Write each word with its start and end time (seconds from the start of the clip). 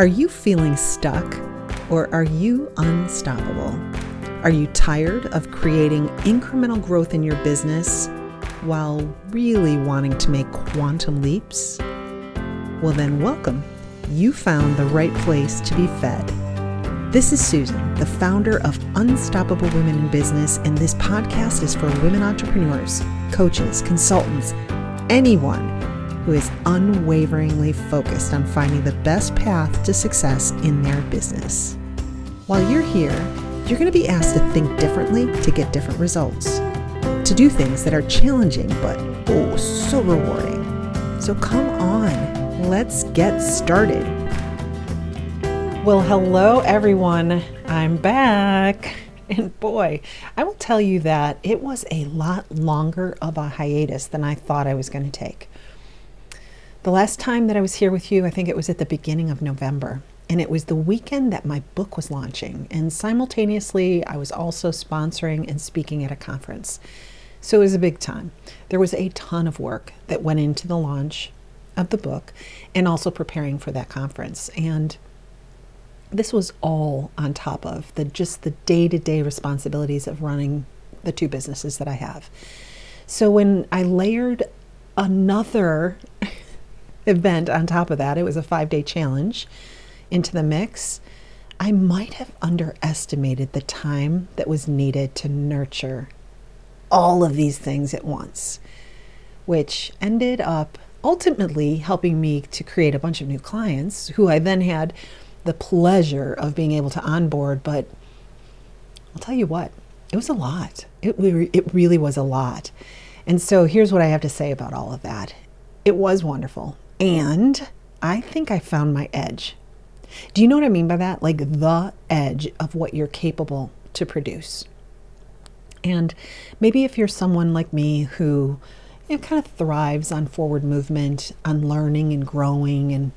Are 0.00 0.06
you 0.06 0.30
feeling 0.30 0.76
stuck 0.76 1.38
or 1.90 2.08
are 2.14 2.24
you 2.24 2.72
unstoppable? 2.78 3.78
Are 4.42 4.48
you 4.48 4.66
tired 4.68 5.26
of 5.26 5.50
creating 5.50 6.08
incremental 6.20 6.82
growth 6.82 7.12
in 7.12 7.22
your 7.22 7.36
business 7.44 8.06
while 8.62 9.02
really 9.28 9.76
wanting 9.76 10.16
to 10.16 10.30
make 10.30 10.50
quantum 10.52 11.20
leaps? 11.20 11.76
Well, 12.80 12.94
then, 12.94 13.20
welcome. 13.20 13.62
You 14.08 14.32
found 14.32 14.78
the 14.78 14.86
right 14.86 15.12
place 15.16 15.60
to 15.60 15.74
be 15.76 15.86
fed. 16.00 16.26
This 17.12 17.34
is 17.34 17.46
Susan, 17.46 17.94
the 17.96 18.06
founder 18.06 18.62
of 18.62 18.82
Unstoppable 18.96 19.68
Women 19.68 19.98
in 19.98 20.10
Business, 20.10 20.56
and 20.64 20.78
this 20.78 20.94
podcast 20.94 21.62
is 21.62 21.74
for 21.74 21.88
women 22.00 22.22
entrepreneurs, 22.22 23.02
coaches, 23.32 23.82
consultants, 23.82 24.54
anyone 25.10 25.79
who 26.24 26.32
is 26.32 26.50
unwaveringly 26.66 27.72
focused 27.72 28.34
on 28.34 28.44
finding 28.46 28.82
the 28.84 28.92
best 28.92 29.34
path 29.34 29.82
to 29.84 29.94
success 29.94 30.50
in 30.62 30.82
their 30.82 31.00
business. 31.02 31.76
While 32.46 32.68
you're 32.70 32.82
here, 32.82 33.16
you're 33.66 33.78
going 33.78 33.90
to 33.90 33.98
be 33.98 34.08
asked 34.08 34.36
to 34.36 34.50
think 34.50 34.78
differently 34.78 35.26
to 35.42 35.50
get 35.50 35.72
different 35.72 36.00
results, 36.00 36.58
to 36.58 37.34
do 37.34 37.48
things 37.48 37.84
that 37.84 37.94
are 37.94 38.02
challenging 38.02 38.68
but 38.82 38.98
oh, 39.28 39.56
so 39.56 40.02
rewarding. 40.02 40.60
So 41.20 41.34
come 41.34 41.68
on, 41.80 42.68
let's 42.68 43.04
get 43.04 43.40
started. 43.40 44.04
Well, 45.84 46.02
hello 46.02 46.60
everyone. 46.60 47.42
I'm 47.66 47.96
back. 47.96 48.94
And 49.30 49.58
boy, 49.60 50.00
I 50.36 50.42
will 50.42 50.54
tell 50.54 50.80
you 50.80 50.98
that 51.00 51.38
it 51.44 51.62
was 51.62 51.84
a 51.90 52.04
lot 52.06 52.50
longer 52.50 53.16
of 53.22 53.38
a 53.38 53.48
hiatus 53.48 54.08
than 54.08 54.24
I 54.24 54.34
thought 54.34 54.66
I 54.66 54.74
was 54.74 54.90
going 54.90 55.04
to 55.04 55.10
take. 55.10 55.48
The 56.82 56.90
last 56.90 57.20
time 57.20 57.46
that 57.48 57.58
I 57.58 57.60
was 57.60 57.74
here 57.74 57.90
with 57.90 58.10
you, 58.10 58.24
I 58.24 58.30
think 58.30 58.48
it 58.48 58.56
was 58.56 58.70
at 58.70 58.78
the 58.78 58.86
beginning 58.86 59.28
of 59.28 59.42
November. 59.42 60.00
And 60.30 60.40
it 60.40 60.48
was 60.48 60.64
the 60.64 60.74
weekend 60.74 61.30
that 61.30 61.44
my 61.44 61.60
book 61.74 61.96
was 61.96 62.10
launching. 62.10 62.68
And 62.70 62.90
simultaneously, 62.90 64.02
I 64.06 64.16
was 64.16 64.32
also 64.32 64.70
sponsoring 64.70 65.46
and 65.46 65.60
speaking 65.60 66.02
at 66.04 66.12
a 66.12 66.16
conference. 66.16 66.80
So 67.42 67.58
it 67.58 67.64
was 67.64 67.74
a 67.74 67.78
big 67.78 67.98
time. 67.98 68.32
There 68.70 68.80
was 68.80 68.94
a 68.94 69.10
ton 69.10 69.46
of 69.46 69.60
work 69.60 69.92
that 70.06 70.22
went 70.22 70.40
into 70.40 70.66
the 70.66 70.78
launch 70.78 71.32
of 71.76 71.90
the 71.90 71.98
book 71.98 72.32
and 72.74 72.88
also 72.88 73.10
preparing 73.10 73.58
for 73.58 73.72
that 73.72 73.90
conference. 73.90 74.48
And 74.56 74.96
this 76.10 76.32
was 76.32 76.52
all 76.62 77.10
on 77.18 77.34
top 77.34 77.66
of 77.66 77.94
the 77.94 78.06
just 78.06 78.40
the 78.40 78.52
day-to-day 78.64 79.20
responsibilities 79.20 80.06
of 80.06 80.22
running 80.22 80.64
the 81.04 81.12
two 81.12 81.28
businesses 81.28 81.76
that 81.76 81.88
I 81.88 81.94
have. 81.94 82.30
So 83.06 83.30
when 83.30 83.66
I 83.70 83.82
layered 83.82 84.44
another 84.96 85.98
event 87.06 87.48
on 87.48 87.66
top 87.66 87.90
of 87.90 87.98
that, 87.98 88.18
it 88.18 88.22
was 88.22 88.36
a 88.36 88.42
five 88.42 88.68
day 88.68 88.82
challenge 88.82 89.46
into 90.10 90.32
the 90.32 90.42
mix, 90.42 91.00
I 91.58 91.72
might 91.72 92.14
have 92.14 92.32
underestimated 92.40 93.52
the 93.52 93.60
time 93.60 94.28
that 94.36 94.48
was 94.48 94.66
needed 94.66 95.14
to 95.16 95.28
nurture 95.28 96.08
all 96.90 97.22
of 97.22 97.36
these 97.36 97.58
things 97.58 97.94
at 97.94 98.04
once, 98.04 98.60
which 99.46 99.92
ended 100.00 100.40
up 100.40 100.78
ultimately 101.04 101.76
helping 101.76 102.20
me 102.20 102.40
to 102.40 102.64
create 102.64 102.94
a 102.94 102.98
bunch 102.98 103.20
of 103.20 103.28
new 103.28 103.38
clients 103.38 104.08
who 104.08 104.28
I 104.28 104.38
then 104.38 104.62
had 104.62 104.92
the 105.44 105.54
pleasure 105.54 106.32
of 106.32 106.54
being 106.54 106.72
able 106.72 106.90
to 106.90 107.00
onboard. 107.02 107.62
But 107.62 107.86
I'll 109.14 109.20
tell 109.20 109.34
you 109.34 109.46
what, 109.46 109.70
it 110.12 110.16
was 110.16 110.28
a 110.28 110.34
lot. 110.34 110.86
It, 111.02 111.16
it 111.18 111.72
really 111.72 111.98
was 111.98 112.16
a 112.16 112.22
lot. 112.22 112.70
And 113.26 113.40
so 113.40 113.64
here's 113.64 113.92
what 113.92 114.02
I 114.02 114.06
have 114.06 114.20
to 114.22 114.28
say 114.28 114.50
about 114.50 114.72
all 114.72 114.92
of 114.92 115.02
that 115.02 115.34
it 115.84 115.96
was 115.96 116.22
wonderful. 116.22 116.76
And 117.00 117.68
I 118.02 118.20
think 118.20 118.50
I 118.50 118.58
found 118.58 118.92
my 118.92 119.08
edge. 119.12 119.56
Do 120.34 120.42
you 120.42 120.48
know 120.48 120.56
what 120.56 120.64
I 120.64 120.68
mean 120.68 120.86
by 120.86 120.96
that? 120.96 121.22
Like 121.22 121.38
the 121.38 121.92
edge 122.10 122.48
of 122.60 122.74
what 122.74 122.94
you're 122.94 123.06
capable 123.06 123.70
to 123.94 124.04
produce. 124.04 124.66
And 125.82 126.14
maybe 126.60 126.84
if 126.84 126.98
you're 126.98 127.08
someone 127.08 127.54
like 127.54 127.72
me 127.72 128.02
who 128.02 128.60
you 129.08 129.16
know, 129.16 129.22
kind 129.22 129.44
of 129.44 129.50
thrives 129.52 130.12
on 130.12 130.26
forward 130.26 130.62
movement, 130.62 131.32
on 131.44 131.66
learning 131.66 132.12
and 132.12 132.26
growing, 132.26 132.92
and 132.92 133.12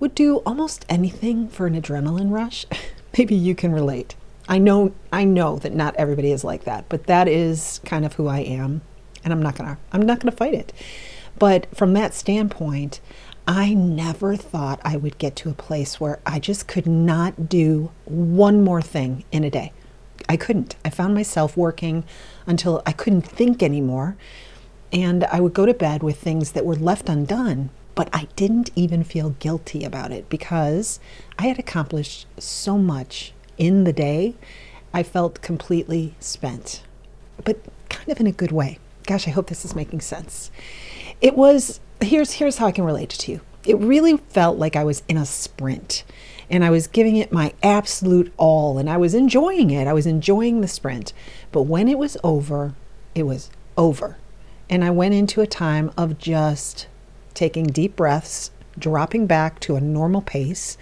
would 0.00 0.14
do 0.14 0.38
almost 0.38 0.84
anything 0.88 1.48
for 1.48 1.66
an 1.66 1.80
adrenaline 1.80 2.30
rush, 2.30 2.66
maybe 3.18 3.34
you 3.34 3.54
can 3.54 3.72
relate. 3.72 4.14
I 4.48 4.58
know 4.58 4.92
I 5.12 5.24
know 5.24 5.58
that 5.58 5.72
not 5.72 5.94
everybody 5.96 6.32
is 6.32 6.44
like 6.44 6.64
that, 6.64 6.88
but 6.88 7.04
that 7.04 7.28
is 7.28 7.80
kind 7.84 8.04
of 8.04 8.14
who 8.14 8.26
I 8.26 8.40
am, 8.40 8.82
and 9.22 9.32
I'm 9.32 9.42
not 9.42 9.56
gonna 9.56 9.78
I'm 9.92 10.02
not 10.02 10.20
gonna 10.20 10.32
fight 10.32 10.54
it. 10.54 10.72
But 11.38 11.66
from 11.74 11.92
that 11.94 12.14
standpoint, 12.14 13.00
I 13.46 13.74
never 13.74 14.36
thought 14.36 14.80
I 14.84 14.96
would 14.96 15.18
get 15.18 15.36
to 15.36 15.50
a 15.50 15.54
place 15.54 16.00
where 16.00 16.18
I 16.24 16.38
just 16.38 16.66
could 16.66 16.86
not 16.86 17.48
do 17.48 17.90
one 18.06 18.64
more 18.64 18.80
thing 18.80 19.24
in 19.32 19.44
a 19.44 19.50
day. 19.50 19.72
I 20.28 20.36
couldn't. 20.36 20.76
I 20.84 20.90
found 20.90 21.14
myself 21.14 21.56
working 21.56 22.04
until 22.46 22.82
I 22.86 22.92
couldn't 22.92 23.26
think 23.26 23.62
anymore. 23.62 24.16
And 24.92 25.24
I 25.24 25.40
would 25.40 25.54
go 25.54 25.66
to 25.66 25.74
bed 25.74 26.02
with 26.02 26.16
things 26.18 26.52
that 26.52 26.64
were 26.64 26.76
left 26.76 27.08
undone, 27.08 27.70
but 27.94 28.08
I 28.12 28.28
didn't 28.36 28.70
even 28.74 29.04
feel 29.04 29.30
guilty 29.30 29.84
about 29.84 30.12
it 30.12 30.28
because 30.28 31.00
I 31.38 31.48
had 31.48 31.58
accomplished 31.58 32.26
so 32.38 32.78
much 32.78 33.32
in 33.58 33.84
the 33.84 33.92
day. 33.92 34.36
I 34.92 35.02
felt 35.02 35.42
completely 35.42 36.14
spent, 36.20 36.82
but 37.44 37.58
kind 37.88 38.08
of 38.08 38.20
in 38.20 38.26
a 38.26 38.32
good 38.32 38.52
way. 38.52 38.78
Gosh, 39.06 39.28
I 39.28 39.32
hope 39.32 39.48
this 39.48 39.64
is 39.64 39.74
making 39.74 40.00
sense. 40.00 40.50
It 41.20 41.36
was 41.36 41.80
here's 42.00 42.32
here's 42.32 42.58
how 42.58 42.66
I 42.66 42.72
can 42.72 42.84
relate 42.84 43.14
it 43.14 43.20
to 43.20 43.32
you. 43.32 43.40
It 43.66 43.78
really 43.78 44.16
felt 44.16 44.58
like 44.58 44.76
I 44.76 44.84
was 44.84 45.02
in 45.08 45.16
a 45.16 45.24
sprint 45.24 46.04
and 46.50 46.64
I 46.64 46.70
was 46.70 46.86
giving 46.86 47.16
it 47.16 47.32
my 47.32 47.54
absolute 47.62 48.32
all 48.36 48.78
and 48.78 48.90
I 48.90 48.96
was 48.96 49.14
enjoying 49.14 49.70
it. 49.70 49.86
I 49.86 49.92
was 49.92 50.06
enjoying 50.06 50.60
the 50.60 50.68
sprint. 50.68 51.12
But 51.50 51.62
when 51.62 51.88
it 51.88 51.98
was 51.98 52.16
over, 52.22 52.74
it 53.14 53.22
was 53.22 53.50
over. 53.76 54.18
And 54.68 54.84
I 54.84 54.90
went 54.90 55.14
into 55.14 55.40
a 55.40 55.46
time 55.46 55.92
of 55.96 56.18
just 56.18 56.86
taking 57.32 57.66
deep 57.66 57.96
breaths, 57.96 58.50
dropping 58.78 59.26
back 59.26 59.60
to 59.60 59.76
a 59.76 59.80
normal 59.80 60.22
pace. 60.22 60.76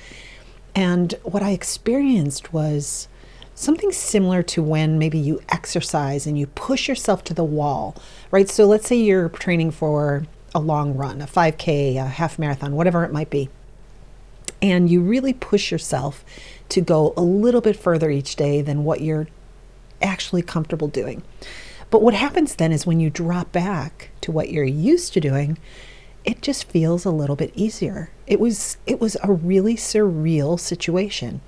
And 0.75 1.15
what 1.23 1.43
I 1.43 1.51
experienced 1.51 2.53
was 2.53 3.09
something 3.55 3.93
similar 3.93 4.43
to 4.43 4.63
when 4.63 4.99
maybe 4.99 5.19
you 5.19 5.41
exercise 5.49 6.27
and 6.27 6.39
you 6.39 6.47
push 6.47 6.89
yourself 6.89 7.23
to 7.25 7.35
the 7.35 7.45
wall, 7.45 7.97
right? 8.31 8.49
So 8.49 8.67
let's 8.67 8.87
say 8.87 8.97
you're 8.97 9.29
training 9.29 9.71
for 9.73 10.25
a 10.55 10.61
long 10.61 10.95
run, 10.97 11.21
a 11.21 11.27
5K, 11.27 11.97
a 11.97 12.07
half 12.07 12.39
marathon, 12.39 12.75
whatever 12.75 13.05
it 13.05 13.13
might 13.13 13.31
be. 13.31 13.49
And 14.61 14.89
you 14.91 15.01
really 15.01 15.33
push 15.33 15.71
yourself 15.73 16.25
to 16.69 16.81
go 16.81 17.13
a 17.17 17.23
little 17.23 17.61
bit 17.61 17.77
further 17.77 18.11
each 18.11 18.37
day 18.37 18.63
than 18.63 18.85
what 18.85 19.01
you're 19.01 19.29
actually 20.01 20.43
comfortable 20.43 20.89
doing. 20.89 21.23
But 21.91 22.03
what 22.03 22.15
happens 22.15 22.55
then 22.55 22.73
is 22.73 22.87
when 22.87 23.01
you 23.01 23.11
drop 23.11 23.53
back 23.53 24.11
to 24.23 24.33
what 24.33 24.51
you're 24.51 24.65
used 24.65 25.13
to 25.13 25.21
doing, 25.21 25.59
it 26.25 26.41
just 26.41 26.71
feels 26.71 27.05
a 27.05 27.11
little 27.11 27.37
bit 27.37 27.53
easier. 27.55 28.11
It 28.27 28.41
was 28.41 28.79
it 28.87 29.01
was 29.01 29.17
a 29.23 29.33
really 29.33 29.75
surreal 29.75 30.59
situation. 30.59 31.41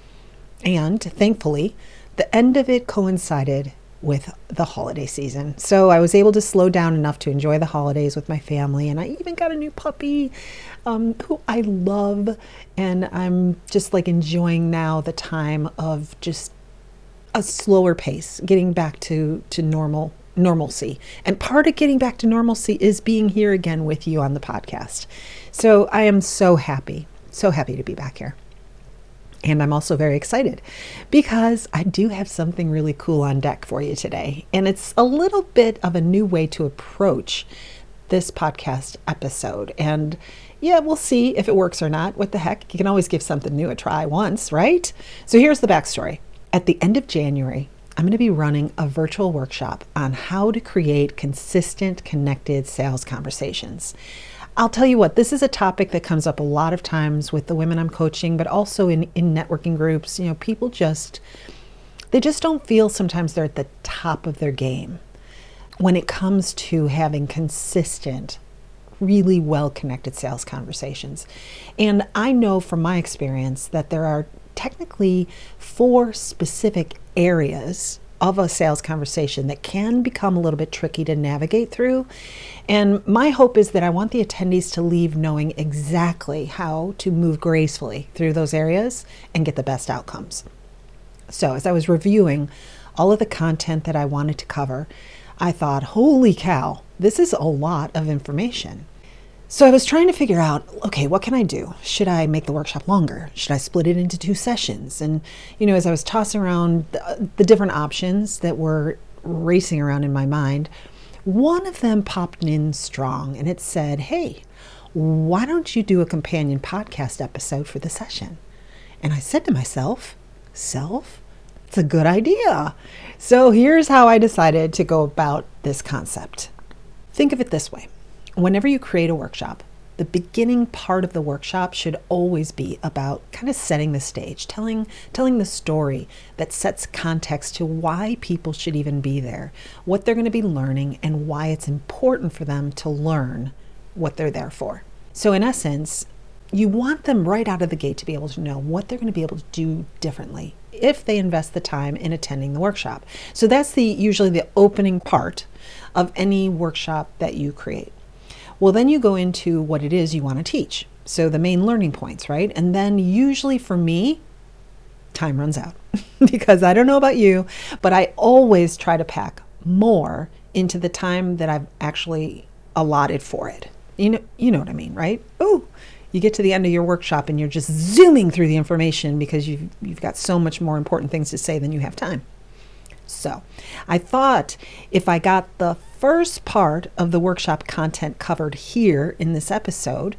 And 0.64 1.00
thankfully, 1.00 1.74
the 2.16 2.34
end 2.34 2.56
of 2.56 2.68
it 2.68 2.86
coincided 2.86 3.72
with 4.04 4.32
the 4.48 4.64
holiday 4.64 5.06
season. 5.06 5.56
So 5.56 5.90
I 5.90 5.98
was 5.98 6.14
able 6.14 6.32
to 6.32 6.40
slow 6.40 6.68
down 6.68 6.94
enough 6.94 7.18
to 7.20 7.30
enjoy 7.30 7.58
the 7.58 7.66
holidays 7.66 8.14
with 8.14 8.28
my 8.28 8.38
family. 8.38 8.88
And 8.88 9.00
I 9.00 9.16
even 9.18 9.34
got 9.34 9.50
a 9.50 9.54
new 9.54 9.70
puppy 9.70 10.30
um, 10.84 11.14
who 11.24 11.40
I 11.48 11.62
love. 11.62 12.36
And 12.76 13.06
I'm 13.12 13.60
just 13.70 13.94
like 13.94 14.06
enjoying 14.06 14.70
now 14.70 15.00
the 15.00 15.12
time 15.12 15.70
of 15.78 16.18
just 16.20 16.52
a 17.34 17.42
slower 17.42 17.94
pace, 17.94 18.40
getting 18.44 18.72
back 18.72 19.00
to, 19.00 19.42
to 19.50 19.62
normal 19.62 20.12
normalcy. 20.36 20.98
And 21.24 21.38
part 21.38 21.68
of 21.68 21.76
getting 21.76 21.96
back 21.96 22.18
to 22.18 22.26
normalcy 22.26 22.76
is 22.80 23.00
being 23.00 23.28
here 23.28 23.52
again 23.52 23.84
with 23.84 24.06
you 24.06 24.20
on 24.20 24.34
the 24.34 24.40
podcast. 24.40 25.06
So 25.52 25.86
I 25.92 26.02
am 26.02 26.20
so 26.20 26.56
happy, 26.56 27.06
so 27.30 27.52
happy 27.52 27.76
to 27.76 27.84
be 27.84 27.94
back 27.94 28.18
here. 28.18 28.34
And 29.44 29.62
I'm 29.62 29.74
also 29.74 29.96
very 29.96 30.16
excited 30.16 30.62
because 31.10 31.68
I 31.72 31.82
do 31.82 32.08
have 32.08 32.28
something 32.28 32.70
really 32.70 32.94
cool 32.94 33.22
on 33.22 33.40
deck 33.40 33.66
for 33.66 33.82
you 33.82 33.94
today. 33.94 34.46
And 34.54 34.66
it's 34.66 34.94
a 34.96 35.04
little 35.04 35.42
bit 35.42 35.78
of 35.82 35.94
a 35.94 36.00
new 36.00 36.24
way 36.24 36.46
to 36.48 36.64
approach 36.64 37.46
this 38.08 38.30
podcast 38.30 38.96
episode. 39.06 39.74
And 39.76 40.16
yeah, 40.60 40.78
we'll 40.78 40.96
see 40.96 41.36
if 41.36 41.46
it 41.46 41.56
works 41.56 41.82
or 41.82 41.90
not. 41.90 42.16
What 42.16 42.32
the 42.32 42.38
heck? 42.38 42.72
You 42.72 42.78
can 42.78 42.86
always 42.86 43.06
give 43.06 43.22
something 43.22 43.54
new 43.54 43.68
a 43.68 43.74
try 43.74 44.06
once, 44.06 44.50
right? 44.50 44.90
So 45.26 45.38
here's 45.38 45.60
the 45.60 45.66
backstory. 45.66 46.20
At 46.50 46.64
the 46.64 46.80
end 46.80 46.96
of 46.96 47.06
January, 47.06 47.68
I'm 47.96 48.04
going 48.04 48.12
to 48.12 48.18
be 48.18 48.30
running 48.30 48.72
a 48.78 48.88
virtual 48.88 49.30
workshop 49.30 49.84
on 49.94 50.14
how 50.14 50.50
to 50.52 50.60
create 50.60 51.16
consistent, 51.16 52.04
connected 52.04 52.66
sales 52.66 53.04
conversations. 53.04 53.94
I'll 54.56 54.68
tell 54.68 54.86
you 54.86 54.98
what, 54.98 55.16
this 55.16 55.32
is 55.32 55.42
a 55.42 55.48
topic 55.48 55.90
that 55.90 56.04
comes 56.04 56.28
up 56.28 56.38
a 56.38 56.44
lot 56.44 56.72
of 56.72 56.82
times 56.82 57.32
with 57.32 57.48
the 57.48 57.56
women 57.56 57.76
I'm 57.76 57.90
coaching, 57.90 58.36
but 58.36 58.46
also 58.46 58.88
in, 58.88 59.10
in 59.14 59.34
networking 59.34 59.76
groups. 59.76 60.20
You 60.20 60.26
know, 60.26 60.34
people 60.36 60.68
just, 60.68 61.20
they 62.12 62.20
just 62.20 62.40
don't 62.40 62.64
feel 62.64 62.88
sometimes 62.88 63.32
they're 63.32 63.44
at 63.44 63.56
the 63.56 63.66
top 63.82 64.28
of 64.28 64.38
their 64.38 64.52
game 64.52 65.00
when 65.78 65.96
it 65.96 66.06
comes 66.06 66.54
to 66.54 66.86
having 66.86 67.26
consistent 67.26 68.38
really 69.00 69.40
well 69.40 69.70
connected 69.70 70.14
sales 70.14 70.44
conversations. 70.44 71.26
And 71.76 72.06
I 72.14 72.30
know 72.30 72.60
from 72.60 72.80
my 72.80 72.96
experience 72.96 73.66
that 73.68 73.90
there 73.90 74.04
are 74.04 74.26
technically 74.54 75.26
four 75.58 76.12
specific 76.12 76.94
areas 77.16 77.98
of 78.28 78.38
a 78.38 78.48
sales 78.48 78.80
conversation 78.80 79.48
that 79.48 79.62
can 79.62 80.02
become 80.02 80.34
a 80.34 80.40
little 80.40 80.56
bit 80.56 80.72
tricky 80.72 81.04
to 81.04 81.14
navigate 81.14 81.70
through. 81.70 82.06
And 82.66 83.06
my 83.06 83.28
hope 83.28 83.58
is 83.58 83.72
that 83.72 83.82
I 83.82 83.90
want 83.90 84.12
the 84.12 84.24
attendees 84.24 84.72
to 84.72 84.82
leave 84.82 85.14
knowing 85.14 85.52
exactly 85.58 86.46
how 86.46 86.94
to 86.98 87.10
move 87.10 87.38
gracefully 87.38 88.08
through 88.14 88.32
those 88.32 88.54
areas 88.54 89.04
and 89.34 89.44
get 89.44 89.56
the 89.56 89.62
best 89.62 89.90
outcomes. 89.90 90.42
So, 91.28 91.52
as 91.52 91.66
I 91.66 91.72
was 91.72 91.86
reviewing 91.86 92.48
all 92.96 93.12
of 93.12 93.18
the 93.18 93.26
content 93.26 93.84
that 93.84 93.96
I 93.96 94.06
wanted 94.06 94.38
to 94.38 94.46
cover, 94.46 94.88
I 95.38 95.52
thought, 95.52 95.82
holy 95.82 96.32
cow, 96.32 96.80
this 96.98 97.18
is 97.18 97.34
a 97.34 97.42
lot 97.42 97.90
of 97.94 98.08
information. 98.08 98.86
So 99.54 99.64
I 99.64 99.70
was 99.70 99.84
trying 99.84 100.08
to 100.08 100.12
figure 100.12 100.40
out, 100.40 100.66
okay, 100.84 101.06
what 101.06 101.22
can 101.22 101.32
I 101.32 101.44
do? 101.44 101.74
Should 101.80 102.08
I 102.08 102.26
make 102.26 102.46
the 102.46 102.52
workshop 102.52 102.88
longer? 102.88 103.30
Should 103.34 103.52
I 103.52 103.58
split 103.58 103.86
it 103.86 103.96
into 103.96 104.18
two 104.18 104.34
sessions? 104.34 105.00
And, 105.00 105.20
you 105.60 105.66
know, 105.68 105.76
as 105.76 105.86
I 105.86 105.92
was 105.92 106.02
tossing 106.02 106.40
around 106.40 106.86
the, 106.90 107.30
the 107.36 107.44
different 107.44 107.70
options 107.70 108.40
that 108.40 108.58
were 108.58 108.98
racing 109.22 109.80
around 109.80 110.02
in 110.02 110.12
my 110.12 110.26
mind, 110.26 110.68
one 111.22 111.68
of 111.68 111.78
them 111.78 112.02
popped 112.02 112.42
in 112.42 112.72
strong 112.72 113.36
and 113.36 113.48
it 113.48 113.60
said, 113.60 114.00
hey, 114.00 114.42
why 114.92 115.46
don't 115.46 115.76
you 115.76 115.84
do 115.84 116.00
a 116.00 116.04
companion 116.04 116.58
podcast 116.58 117.20
episode 117.20 117.68
for 117.68 117.78
the 117.78 117.88
session? 117.88 118.38
And 119.04 119.12
I 119.12 119.20
said 119.20 119.44
to 119.44 119.52
myself, 119.52 120.16
self, 120.52 121.22
it's 121.68 121.78
a 121.78 121.84
good 121.84 122.06
idea. 122.06 122.74
So 123.18 123.52
here's 123.52 123.86
how 123.86 124.08
I 124.08 124.18
decided 124.18 124.72
to 124.72 124.82
go 124.82 125.04
about 125.04 125.46
this 125.62 125.80
concept. 125.80 126.50
Think 127.12 127.32
of 127.32 127.40
it 127.40 127.50
this 127.50 127.70
way 127.70 127.86
whenever 128.34 128.68
you 128.68 128.78
create 128.78 129.10
a 129.10 129.14
workshop, 129.14 129.62
the 129.96 130.04
beginning 130.04 130.66
part 130.66 131.04
of 131.04 131.12
the 131.12 131.20
workshop 131.20 131.72
should 131.72 131.96
always 132.08 132.50
be 132.50 132.78
about 132.82 133.22
kind 133.30 133.48
of 133.48 133.54
setting 133.54 133.92
the 133.92 134.00
stage, 134.00 134.48
telling 134.48 134.88
telling 135.12 135.38
the 135.38 135.44
story 135.44 136.08
that 136.36 136.52
sets 136.52 136.86
context 136.86 137.54
to 137.56 137.64
why 137.64 138.16
people 138.20 138.52
should 138.52 138.74
even 138.74 139.00
be 139.00 139.20
there, 139.20 139.52
what 139.84 140.04
they're 140.04 140.16
going 140.16 140.24
to 140.24 140.30
be 140.30 140.42
learning 140.42 140.98
and 141.02 141.28
why 141.28 141.46
it's 141.48 141.68
important 141.68 142.32
for 142.32 142.44
them 142.44 142.72
to 142.72 142.88
learn 142.88 143.52
what 143.94 144.16
they're 144.16 144.32
there 144.32 144.50
for. 144.50 144.82
So 145.12 145.32
in 145.32 145.44
essence, 145.44 146.06
you 146.50 146.68
want 146.68 147.04
them 147.04 147.28
right 147.28 147.46
out 147.46 147.62
of 147.62 147.70
the 147.70 147.76
gate 147.76 147.96
to 147.98 148.06
be 148.06 148.14
able 148.14 148.28
to 148.30 148.40
know 148.40 148.58
what 148.58 148.88
they're 148.88 148.98
going 148.98 149.06
to 149.06 149.12
be 149.12 149.22
able 149.22 149.38
to 149.38 149.44
do 149.52 149.84
differently 150.00 150.54
if 150.72 151.04
they 151.04 151.18
invest 151.18 151.54
the 151.54 151.60
time 151.60 151.94
in 151.94 152.12
attending 152.12 152.52
the 152.52 152.60
workshop. 152.60 153.06
So 153.32 153.46
that's 153.46 153.72
the 153.72 153.84
usually 153.84 154.30
the 154.30 154.48
opening 154.56 154.98
part 154.98 155.46
of 155.94 156.12
any 156.16 156.48
workshop 156.48 157.10
that 157.20 157.34
you 157.34 157.52
create. 157.52 157.92
Well, 158.60 158.72
then 158.72 158.88
you 158.88 158.98
go 158.98 159.14
into 159.14 159.60
what 159.60 159.82
it 159.82 159.92
is 159.92 160.14
you 160.14 160.22
want 160.22 160.38
to 160.38 160.44
teach. 160.44 160.86
So 161.04 161.28
the 161.28 161.38
main 161.38 161.66
learning 161.66 161.92
points, 161.92 162.28
right? 162.28 162.52
And 162.56 162.74
then 162.74 162.98
usually 162.98 163.58
for 163.58 163.76
me, 163.76 164.20
time 165.12 165.38
runs 165.38 165.58
out 165.58 165.74
because 166.30 166.62
I 166.62 166.74
don't 166.74 166.86
know 166.86 166.96
about 166.96 167.16
you, 167.16 167.46
but 167.82 167.92
I 167.92 168.12
always 168.16 168.76
try 168.76 168.96
to 168.96 169.04
pack 169.04 169.42
more 169.64 170.28
into 170.52 170.78
the 170.78 170.88
time 170.88 171.36
that 171.38 171.48
I've 171.48 171.66
actually 171.80 172.46
allotted 172.76 173.22
for 173.22 173.48
it. 173.48 173.70
You 173.96 174.10
know, 174.10 174.24
you 174.36 174.50
know 174.50 174.58
what 174.58 174.68
I 174.68 174.72
mean, 174.72 174.94
right? 174.94 175.22
Oh, 175.40 175.66
you 176.12 176.20
get 176.20 176.34
to 176.34 176.42
the 176.42 176.52
end 176.52 176.64
of 176.64 176.72
your 176.72 176.82
workshop 176.82 177.28
and 177.28 177.38
you're 177.38 177.48
just 177.48 177.70
zooming 177.70 178.30
through 178.30 178.46
the 178.46 178.56
information 178.56 179.18
because 179.18 179.48
you've, 179.48 179.68
you've 179.82 180.00
got 180.00 180.16
so 180.16 180.38
much 180.38 180.60
more 180.60 180.76
important 180.76 181.10
things 181.10 181.30
to 181.30 181.38
say 181.38 181.58
than 181.58 181.72
you 181.72 181.80
have 181.80 181.96
time. 181.96 182.22
So 183.06 183.42
I 183.86 183.98
thought 183.98 184.56
if 184.90 185.08
I 185.08 185.18
got 185.18 185.58
the 185.58 185.76
first 185.98 186.44
part 186.44 186.88
of 186.98 187.10
the 187.10 187.20
workshop 187.20 187.66
content 187.66 188.18
covered 188.18 188.54
here 188.54 189.16
in 189.18 189.32
this 189.32 189.50
episode, 189.50 190.16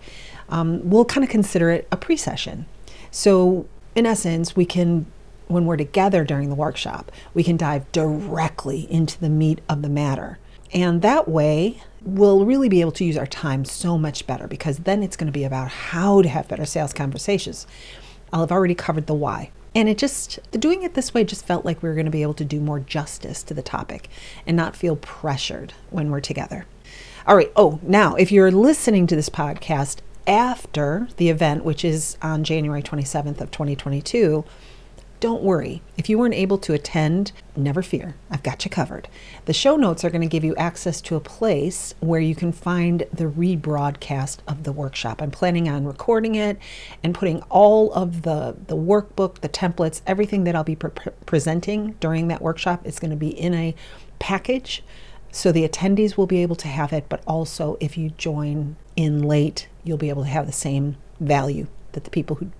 um, 0.49 0.87
we'll 0.89 1.05
kind 1.05 1.23
of 1.23 1.29
consider 1.29 1.69
it 1.69 1.87
a 1.91 1.97
pre 1.97 2.17
session. 2.17 2.65
So, 3.11 3.67
in 3.95 4.05
essence, 4.05 4.55
we 4.55 4.65
can, 4.65 5.05
when 5.47 5.65
we're 5.65 5.77
together 5.77 6.23
during 6.23 6.49
the 6.49 6.55
workshop, 6.55 7.11
we 7.33 7.43
can 7.43 7.55
dive 7.55 7.89
directly 7.91 8.91
into 8.91 9.19
the 9.19 9.29
meat 9.29 9.61
of 9.69 9.81
the 9.81 9.89
matter. 9.89 10.37
And 10.73 11.01
that 11.01 11.27
way, 11.27 11.81
we'll 12.01 12.45
really 12.45 12.67
be 12.67 12.81
able 12.81 12.91
to 12.93 13.05
use 13.05 13.17
our 13.17 13.27
time 13.27 13.63
so 13.63 13.97
much 13.97 14.27
better 14.27 14.47
because 14.47 14.79
then 14.79 15.01
it's 15.01 15.15
going 15.15 15.27
to 15.27 15.31
be 15.31 15.43
about 15.43 15.69
how 15.69 16.21
to 16.21 16.29
have 16.29 16.47
better 16.47 16.65
sales 16.65 16.93
conversations. 16.93 17.65
I'll 18.33 18.41
have 18.41 18.51
already 18.51 18.75
covered 18.75 19.07
the 19.07 19.13
why. 19.13 19.51
And 19.75 19.89
it 19.89 19.97
just, 19.97 20.39
doing 20.51 20.83
it 20.83 20.93
this 20.93 21.13
way 21.13 21.25
just 21.25 21.45
felt 21.45 21.65
like 21.65 21.83
we 21.83 21.89
were 21.89 21.95
going 21.95 22.05
to 22.05 22.11
be 22.11 22.21
able 22.21 22.33
to 22.35 22.45
do 22.45 22.61
more 22.61 22.79
justice 22.79 23.43
to 23.43 23.53
the 23.53 23.61
topic 23.61 24.07
and 24.47 24.55
not 24.55 24.75
feel 24.75 24.95
pressured 24.95 25.73
when 25.89 26.09
we're 26.09 26.21
together. 26.21 26.65
All 27.27 27.35
right. 27.35 27.51
Oh, 27.57 27.79
now, 27.83 28.15
if 28.15 28.31
you're 28.31 28.51
listening 28.51 29.05
to 29.07 29.15
this 29.15 29.29
podcast 29.29 29.97
after 30.25 31.09
the 31.17 31.29
event, 31.29 31.65
which 31.65 31.83
is 31.83 32.17
on 32.21 32.43
January 32.43 32.81
27th 32.81 33.41
of 33.41 33.51
2022, 33.51 34.45
don't 35.25 35.41
worry. 35.41 35.81
If 35.97 36.07
you 36.07 36.19
weren't 36.19 36.35
able 36.35 36.59
to 36.59 36.73
attend, 36.73 37.31
never 37.55 37.81
fear. 37.81 38.13
I've 38.29 38.43
got 38.43 38.63
you 38.63 38.69
covered. 38.69 39.07
The 39.45 39.53
show 39.53 39.75
notes 39.75 40.05
are 40.05 40.11
going 40.11 40.21
to 40.21 40.27
give 40.27 40.43
you 40.43 40.55
access 40.55 41.01
to 41.01 41.15
a 41.15 41.19
place 41.19 41.95
where 41.99 42.19
you 42.19 42.35
can 42.35 42.51
find 42.51 43.07
the 43.11 43.23
rebroadcast 43.23 44.37
of 44.47 44.65
the 44.65 44.71
workshop. 44.71 45.23
I'm 45.23 45.31
planning 45.31 45.67
on 45.67 45.83
recording 45.83 46.35
it 46.35 46.59
and 47.01 47.15
putting 47.15 47.41
all 47.49 47.91
of 47.93 48.21
the, 48.21 48.55
the 48.67 48.77
workbook, 48.77 49.39
the 49.39 49.49
templates, 49.49 50.03
everything 50.05 50.43
that 50.43 50.55
I'll 50.55 50.63
be 50.63 50.75
pre- 50.75 50.91
presenting 51.25 51.93
during 51.93 52.27
that 52.27 52.39
workshop 52.39 52.85
is 52.85 52.99
going 52.99 53.09
to 53.09 53.17
be 53.17 53.29
in 53.29 53.55
a 53.55 53.73
package. 54.19 54.83
So 55.31 55.51
the 55.51 55.67
attendees 55.67 56.17
will 56.17 56.27
be 56.27 56.43
able 56.43 56.55
to 56.57 56.67
have 56.67 56.93
it, 56.93 57.05
but 57.09 57.23
also 57.25 57.77
if 57.79 57.97
you 57.97 58.11
join 58.11 58.75
in 58.95 59.23
late, 59.23 59.69
you'll 59.83 59.97
be 59.97 60.09
able 60.09 60.21
to 60.21 60.29
have 60.29 60.45
the 60.45 60.51
same 60.51 60.97
value 61.19 61.65
that 61.93 62.03
the 62.03 62.11
people 62.11 62.35
who 62.35 62.51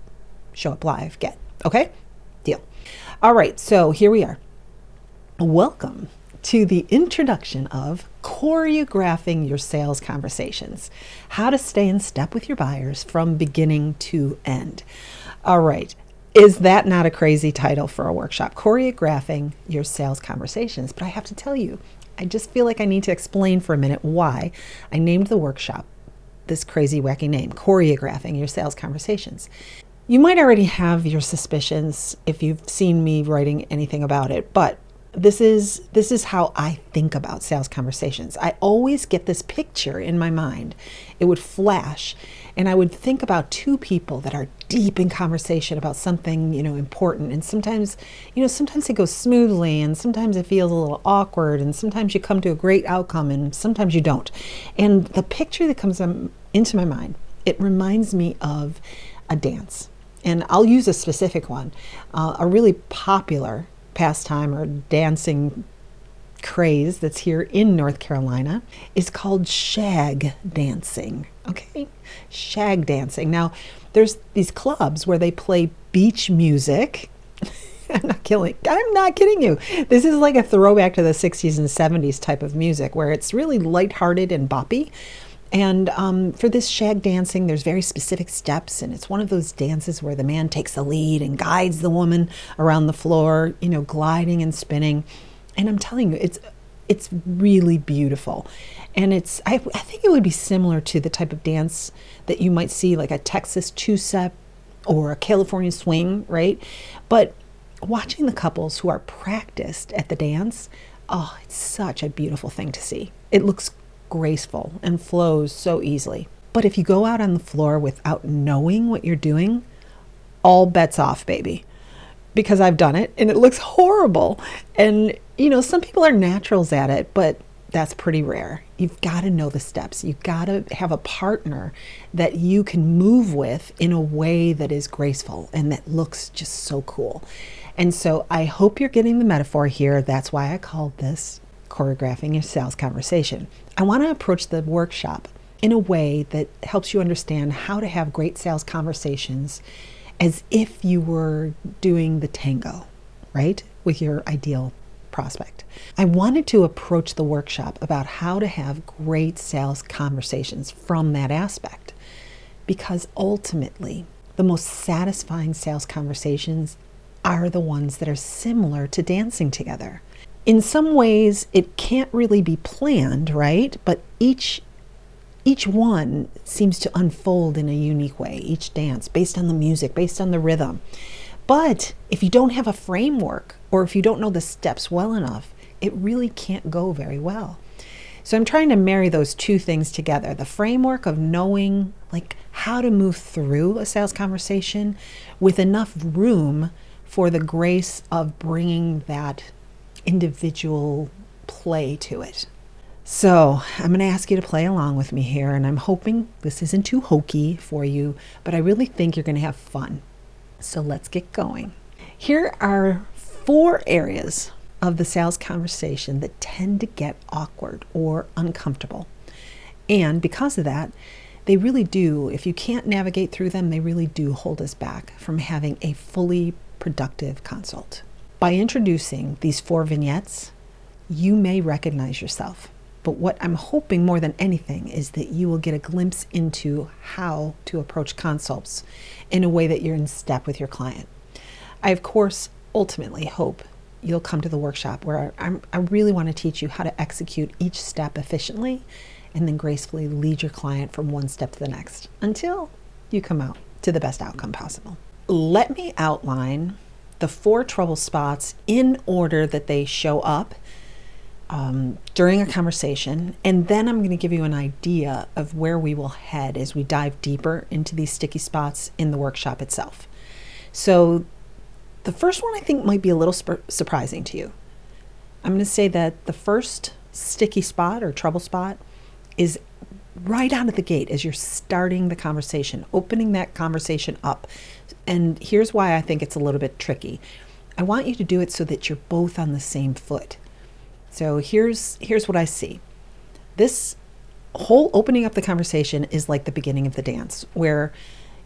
show 0.52 0.72
up 0.72 0.82
live 0.82 1.16
get. 1.20 1.38
Okay? 1.64 1.92
All 3.22 3.34
right, 3.34 3.58
so 3.58 3.90
here 3.90 4.10
we 4.10 4.22
are. 4.22 4.38
Welcome 5.38 6.08
to 6.42 6.64
the 6.64 6.86
introduction 6.90 7.66
of 7.66 8.08
choreographing 8.22 9.48
your 9.48 9.58
sales 9.58 10.00
conversations. 10.00 10.90
How 11.30 11.50
to 11.50 11.58
stay 11.58 11.88
in 11.88 11.98
step 11.98 12.34
with 12.34 12.48
your 12.48 12.56
buyers 12.56 13.02
from 13.02 13.36
beginning 13.36 13.94
to 13.94 14.38
end. 14.44 14.84
All 15.44 15.60
right. 15.60 15.94
Is 16.34 16.58
that 16.58 16.86
not 16.86 17.06
a 17.06 17.10
crazy 17.10 17.50
title 17.50 17.88
for 17.88 18.06
a 18.06 18.12
workshop? 18.12 18.54
Choreographing 18.54 19.52
your 19.66 19.84
sales 19.84 20.20
conversations. 20.20 20.92
But 20.92 21.04
I 21.04 21.08
have 21.08 21.24
to 21.24 21.34
tell 21.34 21.56
you, 21.56 21.78
I 22.18 22.26
just 22.26 22.50
feel 22.50 22.64
like 22.64 22.80
I 22.80 22.84
need 22.84 23.02
to 23.04 23.12
explain 23.12 23.60
for 23.60 23.74
a 23.74 23.78
minute 23.78 24.04
why 24.04 24.52
I 24.92 24.98
named 24.98 25.26
the 25.26 25.38
workshop 25.38 25.84
this 26.46 26.62
crazy, 26.62 27.00
wacky 27.00 27.28
name, 27.28 27.52
choreographing 27.52 28.38
your 28.38 28.46
sales 28.46 28.74
conversations. 28.74 29.48
You 30.08 30.20
might 30.20 30.38
already 30.38 30.66
have 30.66 31.04
your 31.04 31.20
suspicions 31.20 32.16
if 32.26 32.40
you've 32.40 32.68
seen 32.68 33.02
me 33.02 33.24
writing 33.24 33.64
anything 33.64 34.04
about 34.04 34.30
it, 34.30 34.52
but 34.52 34.78
this 35.10 35.40
is 35.40 35.80
this 35.94 36.12
is 36.12 36.24
how 36.24 36.52
I 36.54 36.78
think 36.92 37.16
about 37.16 37.42
sales 37.42 37.66
conversations. 37.66 38.36
I 38.40 38.54
always 38.60 39.04
get 39.04 39.26
this 39.26 39.42
picture 39.42 39.98
in 39.98 40.16
my 40.16 40.30
mind. 40.30 40.76
It 41.18 41.24
would 41.24 41.40
flash 41.40 42.14
and 42.56 42.68
I 42.68 42.76
would 42.76 42.92
think 42.92 43.20
about 43.20 43.50
two 43.50 43.76
people 43.76 44.20
that 44.20 44.32
are 44.32 44.46
deep 44.68 45.00
in 45.00 45.08
conversation 45.10 45.76
about 45.76 45.96
something, 45.96 46.54
you 46.54 46.62
know, 46.62 46.76
important. 46.76 47.32
And 47.32 47.42
sometimes, 47.42 47.96
you 48.36 48.42
know, 48.42 48.46
sometimes 48.46 48.88
it 48.88 48.94
goes 48.94 49.10
smoothly 49.10 49.82
and 49.82 49.98
sometimes 49.98 50.36
it 50.36 50.46
feels 50.46 50.70
a 50.70 50.74
little 50.76 51.00
awkward 51.04 51.60
and 51.60 51.74
sometimes 51.74 52.14
you 52.14 52.20
come 52.20 52.40
to 52.42 52.50
a 52.50 52.54
great 52.54 52.86
outcome 52.86 53.32
and 53.32 53.52
sometimes 53.52 53.92
you 53.92 54.00
don't. 54.00 54.30
And 54.78 55.06
the 55.06 55.24
picture 55.24 55.66
that 55.66 55.78
comes 55.78 56.00
um, 56.00 56.30
into 56.54 56.76
my 56.76 56.84
mind, 56.84 57.16
it 57.44 57.60
reminds 57.60 58.14
me 58.14 58.36
of 58.40 58.80
a 59.28 59.34
dance 59.34 59.88
and 60.26 60.44
I'll 60.50 60.64
use 60.64 60.88
a 60.88 60.92
specific 60.92 61.48
one, 61.48 61.72
uh, 62.12 62.36
a 62.38 62.46
really 62.46 62.74
popular 62.74 63.66
pastime 63.94 64.54
or 64.54 64.66
dancing 64.66 65.64
craze 66.42 66.98
that's 66.98 67.18
here 67.18 67.42
in 67.42 67.76
North 67.76 68.00
Carolina 68.00 68.62
is 68.94 69.08
called 69.08 69.48
shag 69.48 70.34
dancing. 70.46 71.28
Okay, 71.48 71.86
shag 72.28 72.86
dancing. 72.86 73.30
Now, 73.30 73.52
there's 73.92 74.18
these 74.34 74.50
clubs 74.50 75.06
where 75.06 75.16
they 75.16 75.30
play 75.30 75.70
beach 75.92 76.28
music. 76.28 77.08
I'm 77.90 78.08
not 78.08 78.24
kidding. 78.24 78.56
I'm 78.68 78.92
not 78.92 79.14
kidding 79.14 79.42
you. 79.42 79.84
This 79.84 80.04
is 80.04 80.16
like 80.16 80.34
a 80.34 80.42
throwback 80.42 80.94
to 80.94 81.02
the 81.02 81.10
60s 81.10 81.56
and 81.56 81.68
70s 81.68 82.20
type 82.20 82.42
of 82.42 82.56
music 82.56 82.96
where 82.96 83.12
it's 83.12 83.32
really 83.32 83.60
lighthearted 83.60 84.32
and 84.32 84.50
boppy, 84.50 84.90
and 85.56 85.88
um, 85.88 86.32
for 86.32 86.50
this 86.50 86.68
shag 86.68 87.00
dancing, 87.00 87.46
there's 87.46 87.62
very 87.62 87.80
specific 87.80 88.28
steps, 88.28 88.82
and 88.82 88.92
it's 88.92 89.08
one 89.08 89.22
of 89.22 89.30
those 89.30 89.52
dances 89.52 90.02
where 90.02 90.14
the 90.14 90.22
man 90.22 90.50
takes 90.50 90.74
the 90.74 90.82
lead 90.82 91.22
and 91.22 91.38
guides 91.38 91.80
the 91.80 91.88
woman 91.88 92.28
around 92.58 92.88
the 92.88 92.92
floor, 92.92 93.54
you 93.62 93.70
know, 93.70 93.80
gliding 93.80 94.42
and 94.42 94.54
spinning. 94.54 95.02
And 95.56 95.66
I'm 95.66 95.78
telling 95.78 96.12
you, 96.12 96.18
it's 96.20 96.38
it's 96.90 97.08
really 97.24 97.78
beautiful, 97.78 98.46
and 98.94 99.14
it's 99.14 99.40
I, 99.46 99.54
I 99.54 99.78
think 99.78 100.04
it 100.04 100.10
would 100.10 100.22
be 100.22 100.28
similar 100.28 100.78
to 100.82 101.00
the 101.00 101.08
type 101.08 101.32
of 101.32 101.42
dance 101.42 101.90
that 102.26 102.42
you 102.42 102.50
might 102.50 102.70
see 102.70 102.94
like 102.94 103.10
a 103.10 103.16
Texas 103.16 103.70
two-step 103.70 104.34
or 104.84 105.10
a 105.10 105.16
California 105.16 105.72
swing, 105.72 106.26
right? 106.28 106.62
But 107.08 107.32
watching 107.80 108.26
the 108.26 108.32
couples 108.32 108.80
who 108.80 108.90
are 108.90 108.98
practiced 108.98 109.90
at 109.94 110.10
the 110.10 110.16
dance, 110.16 110.68
oh, 111.08 111.38
it's 111.42 111.56
such 111.56 112.02
a 112.02 112.10
beautiful 112.10 112.50
thing 112.50 112.72
to 112.72 112.82
see. 112.82 113.10
It 113.32 113.42
looks 113.42 113.70
graceful 114.08 114.72
and 114.82 115.00
flows 115.00 115.52
so 115.52 115.82
easily. 115.82 116.28
But 116.52 116.64
if 116.64 116.78
you 116.78 116.84
go 116.84 117.04
out 117.04 117.20
on 117.20 117.34
the 117.34 117.40
floor 117.40 117.78
without 117.78 118.24
knowing 118.24 118.88
what 118.88 119.04
you're 119.04 119.16
doing, 119.16 119.64
all 120.42 120.66
bets 120.66 120.98
off, 120.98 121.26
baby. 121.26 121.64
Because 122.34 122.60
I've 122.60 122.76
done 122.76 122.96
it 122.96 123.12
and 123.18 123.30
it 123.30 123.36
looks 123.36 123.58
horrible. 123.58 124.40
And, 124.74 125.18
you 125.36 125.50
know, 125.50 125.60
some 125.60 125.80
people 125.80 126.04
are 126.04 126.12
naturals 126.12 126.72
at 126.72 126.90
it, 126.90 127.12
but 127.12 127.40
that's 127.70 127.94
pretty 127.94 128.22
rare. 128.22 128.62
You've 128.78 129.00
got 129.00 129.22
to 129.22 129.30
know 129.30 129.50
the 129.50 129.60
steps. 129.60 130.04
You've 130.04 130.22
got 130.22 130.46
to 130.46 130.64
have 130.72 130.92
a 130.92 130.98
partner 130.98 131.72
that 132.14 132.36
you 132.36 132.64
can 132.64 132.96
move 132.96 133.34
with 133.34 133.72
in 133.78 133.92
a 133.92 134.00
way 134.00 134.52
that 134.52 134.70
is 134.72 134.86
graceful 134.86 135.50
and 135.52 135.70
that 135.72 135.86
looks 135.88 136.30
just 136.30 136.64
so 136.64 136.82
cool. 136.82 137.22
And 137.76 137.94
so 137.94 138.24
I 138.30 138.44
hope 138.44 138.80
you're 138.80 138.88
getting 138.88 139.18
the 139.18 139.24
metaphor 139.24 139.66
here. 139.66 140.00
That's 140.00 140.32
why 140.32 140.54
I 140.54 140.58
called 140.58 140.96
this 140.98 141.40
choreographing 141.68 142.36
a 142.38 142.42
sales 142.42 142.74
conversation. 142.74 143.46
I 143.76 143.82
want 143.82 144.02
to 144.02 144.10
approach 144.10 144.48
the 144.48 144.62
workshop 144.62 145.28
in 145.62 145.72
a 145.72 145.78
way 145.78 146.24
that 146.30 146.48
helps 146.62 146.92
you 146.92 147.00
understand 147.00 147.52
how 147.52 147.80
to 147.80 147.86
have 147.86 148.12
great 148.12 148.38
sales 148.38 148.64
conversations 148.64 149.62
as 150.20 150.42
if 150.50 150.84
you 150.84 151.00
were 151.00 151.52
doing 151.80 152.20
the 152.20 152.28
tango, 152.28 152.86
right? 153.32 153.62
With 153.84 154.00
your 154.00 154.22
ideal 154.26 154.72
prospect. 155.10 155.64
I 155.96 156.04
wanted 156.04 156.46
to 156.48 156.64
approach 156.64 157.14
the 157.14 157.24
workshop 157.24 157.78
about 157.80 158.06
how 158.06 158.38
to 158.38 158.46
have 158.46 158.86
great 158.86 159.38
sales 159.38 159.82
conversations 159.82 160.70
from 160.70 161.12
that 161.14 161.30
aspect 161.30 161.94
because 162.66 163.08
ultimately, 163.16 164.04
the 164.36 164.42
most 164.42 164.66
satisfying 164.66 165.54
sales 165.54 165.86
conversations 165.86 166.76
are 167.24 167.48
the 167.48 167.60
ones 167.60 167.98
that 167.98 168.08
are 168.08 168.14
similar 168.16 168.86
to 168.86 169.02
dancing 169.02 169.50
together. 169.50 170.02
In 170.46 170.60
some 170.62 170.94
ways, 170.94 171.48
it 171.52 171.76
can't 171.76 172.08
really 172.12 172.40
be 172.40 172.56
planned, 172.56 173.30
right? 173.30 173.76
But 173.84 174.00
each 174.20 174.62
each 175.44 175.66
one 175.66 176.28
seems 176.44 176.78
to 176.80 176.90
unfold 176.92 177.56
in 177.56 177.68
a 177.68 177.74
unique 177.74 178.18
way, 178.18 178.36
each 178.38 178.74
dance 178.74 179.06
based 179.06 179.38
on 179.38 179.46
the 179.46 179.54
music, 179.54 179.94
based 179.94 180.20
on 180.20 180.32
the 180.32 180.40
rhythm. 180.40 180.80
But 181.46 181.94
if 182.10 182.22
you 182.22 182.28
don't 182.28 182.50
have 182.50 182.66
a 182.66 182.72
framework 182.72 183.54
or 183.70 183.84
if 183.84 183.94
you 183.94 184.02
don't 184.02 184.20
know 184.20 184.30
the 184.30 184.40
steps 184.40 184.90
well 184.90 185.14
enough, 185.14 185.54
it 185.80 185.92
really 185.92 186.28
can't 186.28 186.68
go 186.68 186.90
very 186.90 187.18
well. 187.18 187.58
So 188.24 188.36
I'm 188.36 188.44
trying 188.44 188.70
to 188.70 188.76
marry 188.76 189.08
those 189.08 189.34
two 189.34 189.60
things 189.60 189.92
together 189.92 190.34
the 190.34 190.44
framework 190.44 191.06
of 191.06 191.16
knowing 191.16 191.92
like 192.12 192.36
how 192.50 192.80
to 192.80 192.90
move 192.90 193.16
through 193.16 193.78
a 193.78 193.86
sales 193.86 194.12
conversation 194.12 194.96
with 195.38 195.60
enough 195.60 195.92
room 195.96 196.70
for 197.04 197.30
the 197.30 197.38
grace 197.38 198.02
of 198.10 198.38
bringing 198.40 199.04
that 199.06 199.44
individual 200.06 201.10
play 201.46 201.96
to 201.96 202.22
it. 202.22 202.46
So 203.04 203.62
I'm 203.78 203.88
going 203.88 204.00
to 204.00 204.06
ask 204.06 204.30
you 204.30 204.36
to 204.36 204.46
play 204.46 204.64
along 204.64 204.96
with 204.96 205.12
me 205.12 205.22
here, 205.22 205.52
and 205.52 205.66
I'm 205.66 205.76
hoping 205.76 206.28
this 206.40 206.62
isn't 206.62 206.84
too 206.84 207.00
hokey 207.00 207.54
for 207.56 207.84
you, 207.84 208.16
but 208.42 208.54
I 208.54 208.58
really 208.58 208.86
think 208.86 209.16
you're 209.16 209.22
going 209.22 209.36
to 209.36 209.42
have 209.42 209.54
fun. 209.54 210.02
So 210.58 210.80
let's 210.80 211.08
get 211.08 211.32
going. 211.32 211.72
Here 212.18 212.54
are 212.60 213.06
four 213.14 213.82
areas 213.86 214.50
of 214.82 214.96
the 214.96 215.04
sales 215.04 215.36
conversation 215.36 216.20
that 216.20 216.40
tend 216.40 216.80
to 216.80 216.86
get 216.86 217.16
awkward 217.28 217.84
or 217.94 218.26
uncomfortable. 218.36 219.06
And 219.88 220.20
because 220.20 220.58
of 220.58 220.64
that, 220.64 220.90
they 221.44 221.56
really 221.56 221.84
do, 221.84 222.28
if 222.28 222.44
you 222.44 222.52
can't 222.52 222.88
navigate 222.88 223.30
through 223.30 223.50
them, 223.50 223.70
they 223.70 223.78
really 223.78 224.08
do 224.08 224.32
hold 224.32 224.60
us 224.60 224.74
back 224.74 225.12
from 225.16 225.38
having 225.38 225.78
a 225.80 225.92
fully 225.92 226.54
productive 226.80 227.44
consult. 227.44 228.02
By 228.38 228.54
introducing 228.54 229.38
these 229.40 229.60
four 229.60 229.84
vignettes, 229.84 230.52
you 231.08 231.34
may 231.34 231.62
recognize 231.62 232.20
yourself. 232.20 232.68
But 233.02 233.12
what 233.12 233.38
I'm 233.40 233.54
hoping 233.54 234.04
more 234.04 234.20
than 234.20 234.34
anything 234.38 234.88
is 234.88 235.10
that 235.10 235.28
you 235.28 235.48
will 235.48 235.58
get 235.58 235.72
a 235.72 235.78
glimpse 235.78 236.26
into 236.32 236.90
how 237.00 237.54
to 237.66 237.80
approach 237.80 238.16
consults 238.16 238.82
in 239.30 239.42
a 239.42 239.48
way 239.48 239.66
that 239.66 239.80
you're 239.80 239.94
in 239.94 240.06
step 240.06 240.46
with 240.46 240.60
your 240.60 240.68
client. 240.68 241.08
I, 241.82 241.90
of 241.90 242.02
course, 242.02 242.50
ultimately 242.74 243.24
hope 243.24 243.62
you'll 244.02 244.20
come 244.20 244.42
to 244.42 244.48
the 244.48 244.58
workshop 244.58 245.04
where 245.04 245.32
I'm, 245.38 245.62
i 245.72 245.78
really 245.78 246.12
want 246.12 246.28
to 246.28 246.34
teach 246.34 246.60
you 246.60 246.68
how 246.68 246.84
to 246.84 247.00
execute 247.00 247.50
each 247.58 247.80
step 247.80 248.18
efficiently 248.18 248.82
and 249.34 249.48
then 249.48 249.56
gracefully 249.56 250.08
lead 250.08 250.42
your 250.42 250.50
client 250.50 250.92
from 250.92 251.08
one 251.08 251.28
step 251.28 251.52
to 251.52 251.58
the 251.58 251.68
next 251.68 252.08
until 252.20 252.70
you 253.10 253.22
come 253.22 253.40
out 253.40 253.56
to 253.82 253.92
the 253.92 254.00
best 254.00 254.20
outcome 254.20 254.52
possible. 254.52 254.98
Let 255.26 255.76
me 255.76 255.94
outline 255.96 256.76
the 257.18 257.28
four 257.28 257.64
trouble 257.64 257.96
spots 257.96 258.54
in 258.66 259.00
order 259.06 259.46
that 259.46 259.66
they 259.66 259.84
show 259.84 260.20
up 260.20 260.54
um, 261.48 261.98
during 262.14 262.42
a 262.42 262.46
conversation, 262.46 263.36
and 263.44 263.68
then 263.68 263.88
I'm 263.88 263.98
going 263.98 264.10
to 264.10 264.16
give 264.16 264.32
you 264.32 264.44
an 264.44 264.54
idea 264.54 265.28
of 265.36 265.54
where 265.54 265.78
we 265.78 265.94
will 265.94 266.08
head 266.08 266.56
as 266.56 266.74
we 266.74 266.82
dive 266.82 267.20
deeper 267.22 267.66
into 267.70 267.94
these 267.94 268.12
sticky 268.12 268.40
spots 268.40 268.90
in 268.98 269.12
the 269.12 269.18
workshop 269.18 269.62
itself. 269.62 270.08
So, 270.72 271.24
the 272.02 272.12
first 272.12 272.42
one 272.42 272.54
I 272.56 272.60
think 272.60 272.84
might 272.84 273.02
be 273.02 273.08
a 273.08 273.16
little 273.16 273.32
sp- 273.34 273.62
surprising 273.68 274.24
to 274.24 274.36
you. 274.36 274.52
I'm 275.44 275.52
going 275.52 275.60
to 275.60 275.64
say 275.64 275.88
that 275.88 276.26
the 276.26 276.32
first 276.32 276.94
sticky 277.12 277.60
spot 277.60 278.02
or 278.02 278.12
trouble 278.12 278.40
spot 278.40 278.78
is 279.36 279.58
right 280.24 280.52
out 280.52 280.68
of 280.68 280.76
the 280.76 280.82
gate 280.82 281.10
as 281.10 281.24
you're 281.24 281.32
starting 281.32 282.08
the 282.08 282.16
conversation, 282.16 282.84
opening 282.92 283.32
that 283.32 283.54
conversation 283.54 284.16
up. 284.22 284.46
And 285.06 285.42
here's 285.42 285.74
why 285.74 285.96
I 285.96 286.00
think 286.00 286.22
it's 286.22 286.36
a 286.36 286.40
little 286.40 286.60
bit 286.60 286.78
tricky. 286.78 287.20
I 287.78 287.82
want 287.82 288.06
you 288.06 288.14
to 288.14 288.24
do 288.24 288.40
it 288.40 288.50
so 288.50 288.64
that 288.64 288.88
you're 288.88 288.98
both 289.08 289.38
on 289.38 289.52
the 289.52 289.60
same 289.60 289.94
foot. 289.94 290.36
So 291.10 291.38
here's 291.38 291.96
here's 292.00 292.28
what 292.28 292.36
I 292.36 292.44
see. 292.44 292.80
This 293.56 293.96
whole 294.54 294.90
opening 294.94 295.24
up 295.24 295.34
the 295.34 295.42
conversation 295.42 296.04
is 296.04 296.28
like 296.28 296.44
the 296.44 296.52
beginning 296.52 296.86
of 296.86 296.94
the 296.94 297.02
dance 297.02 297.44
where 297.54 297.92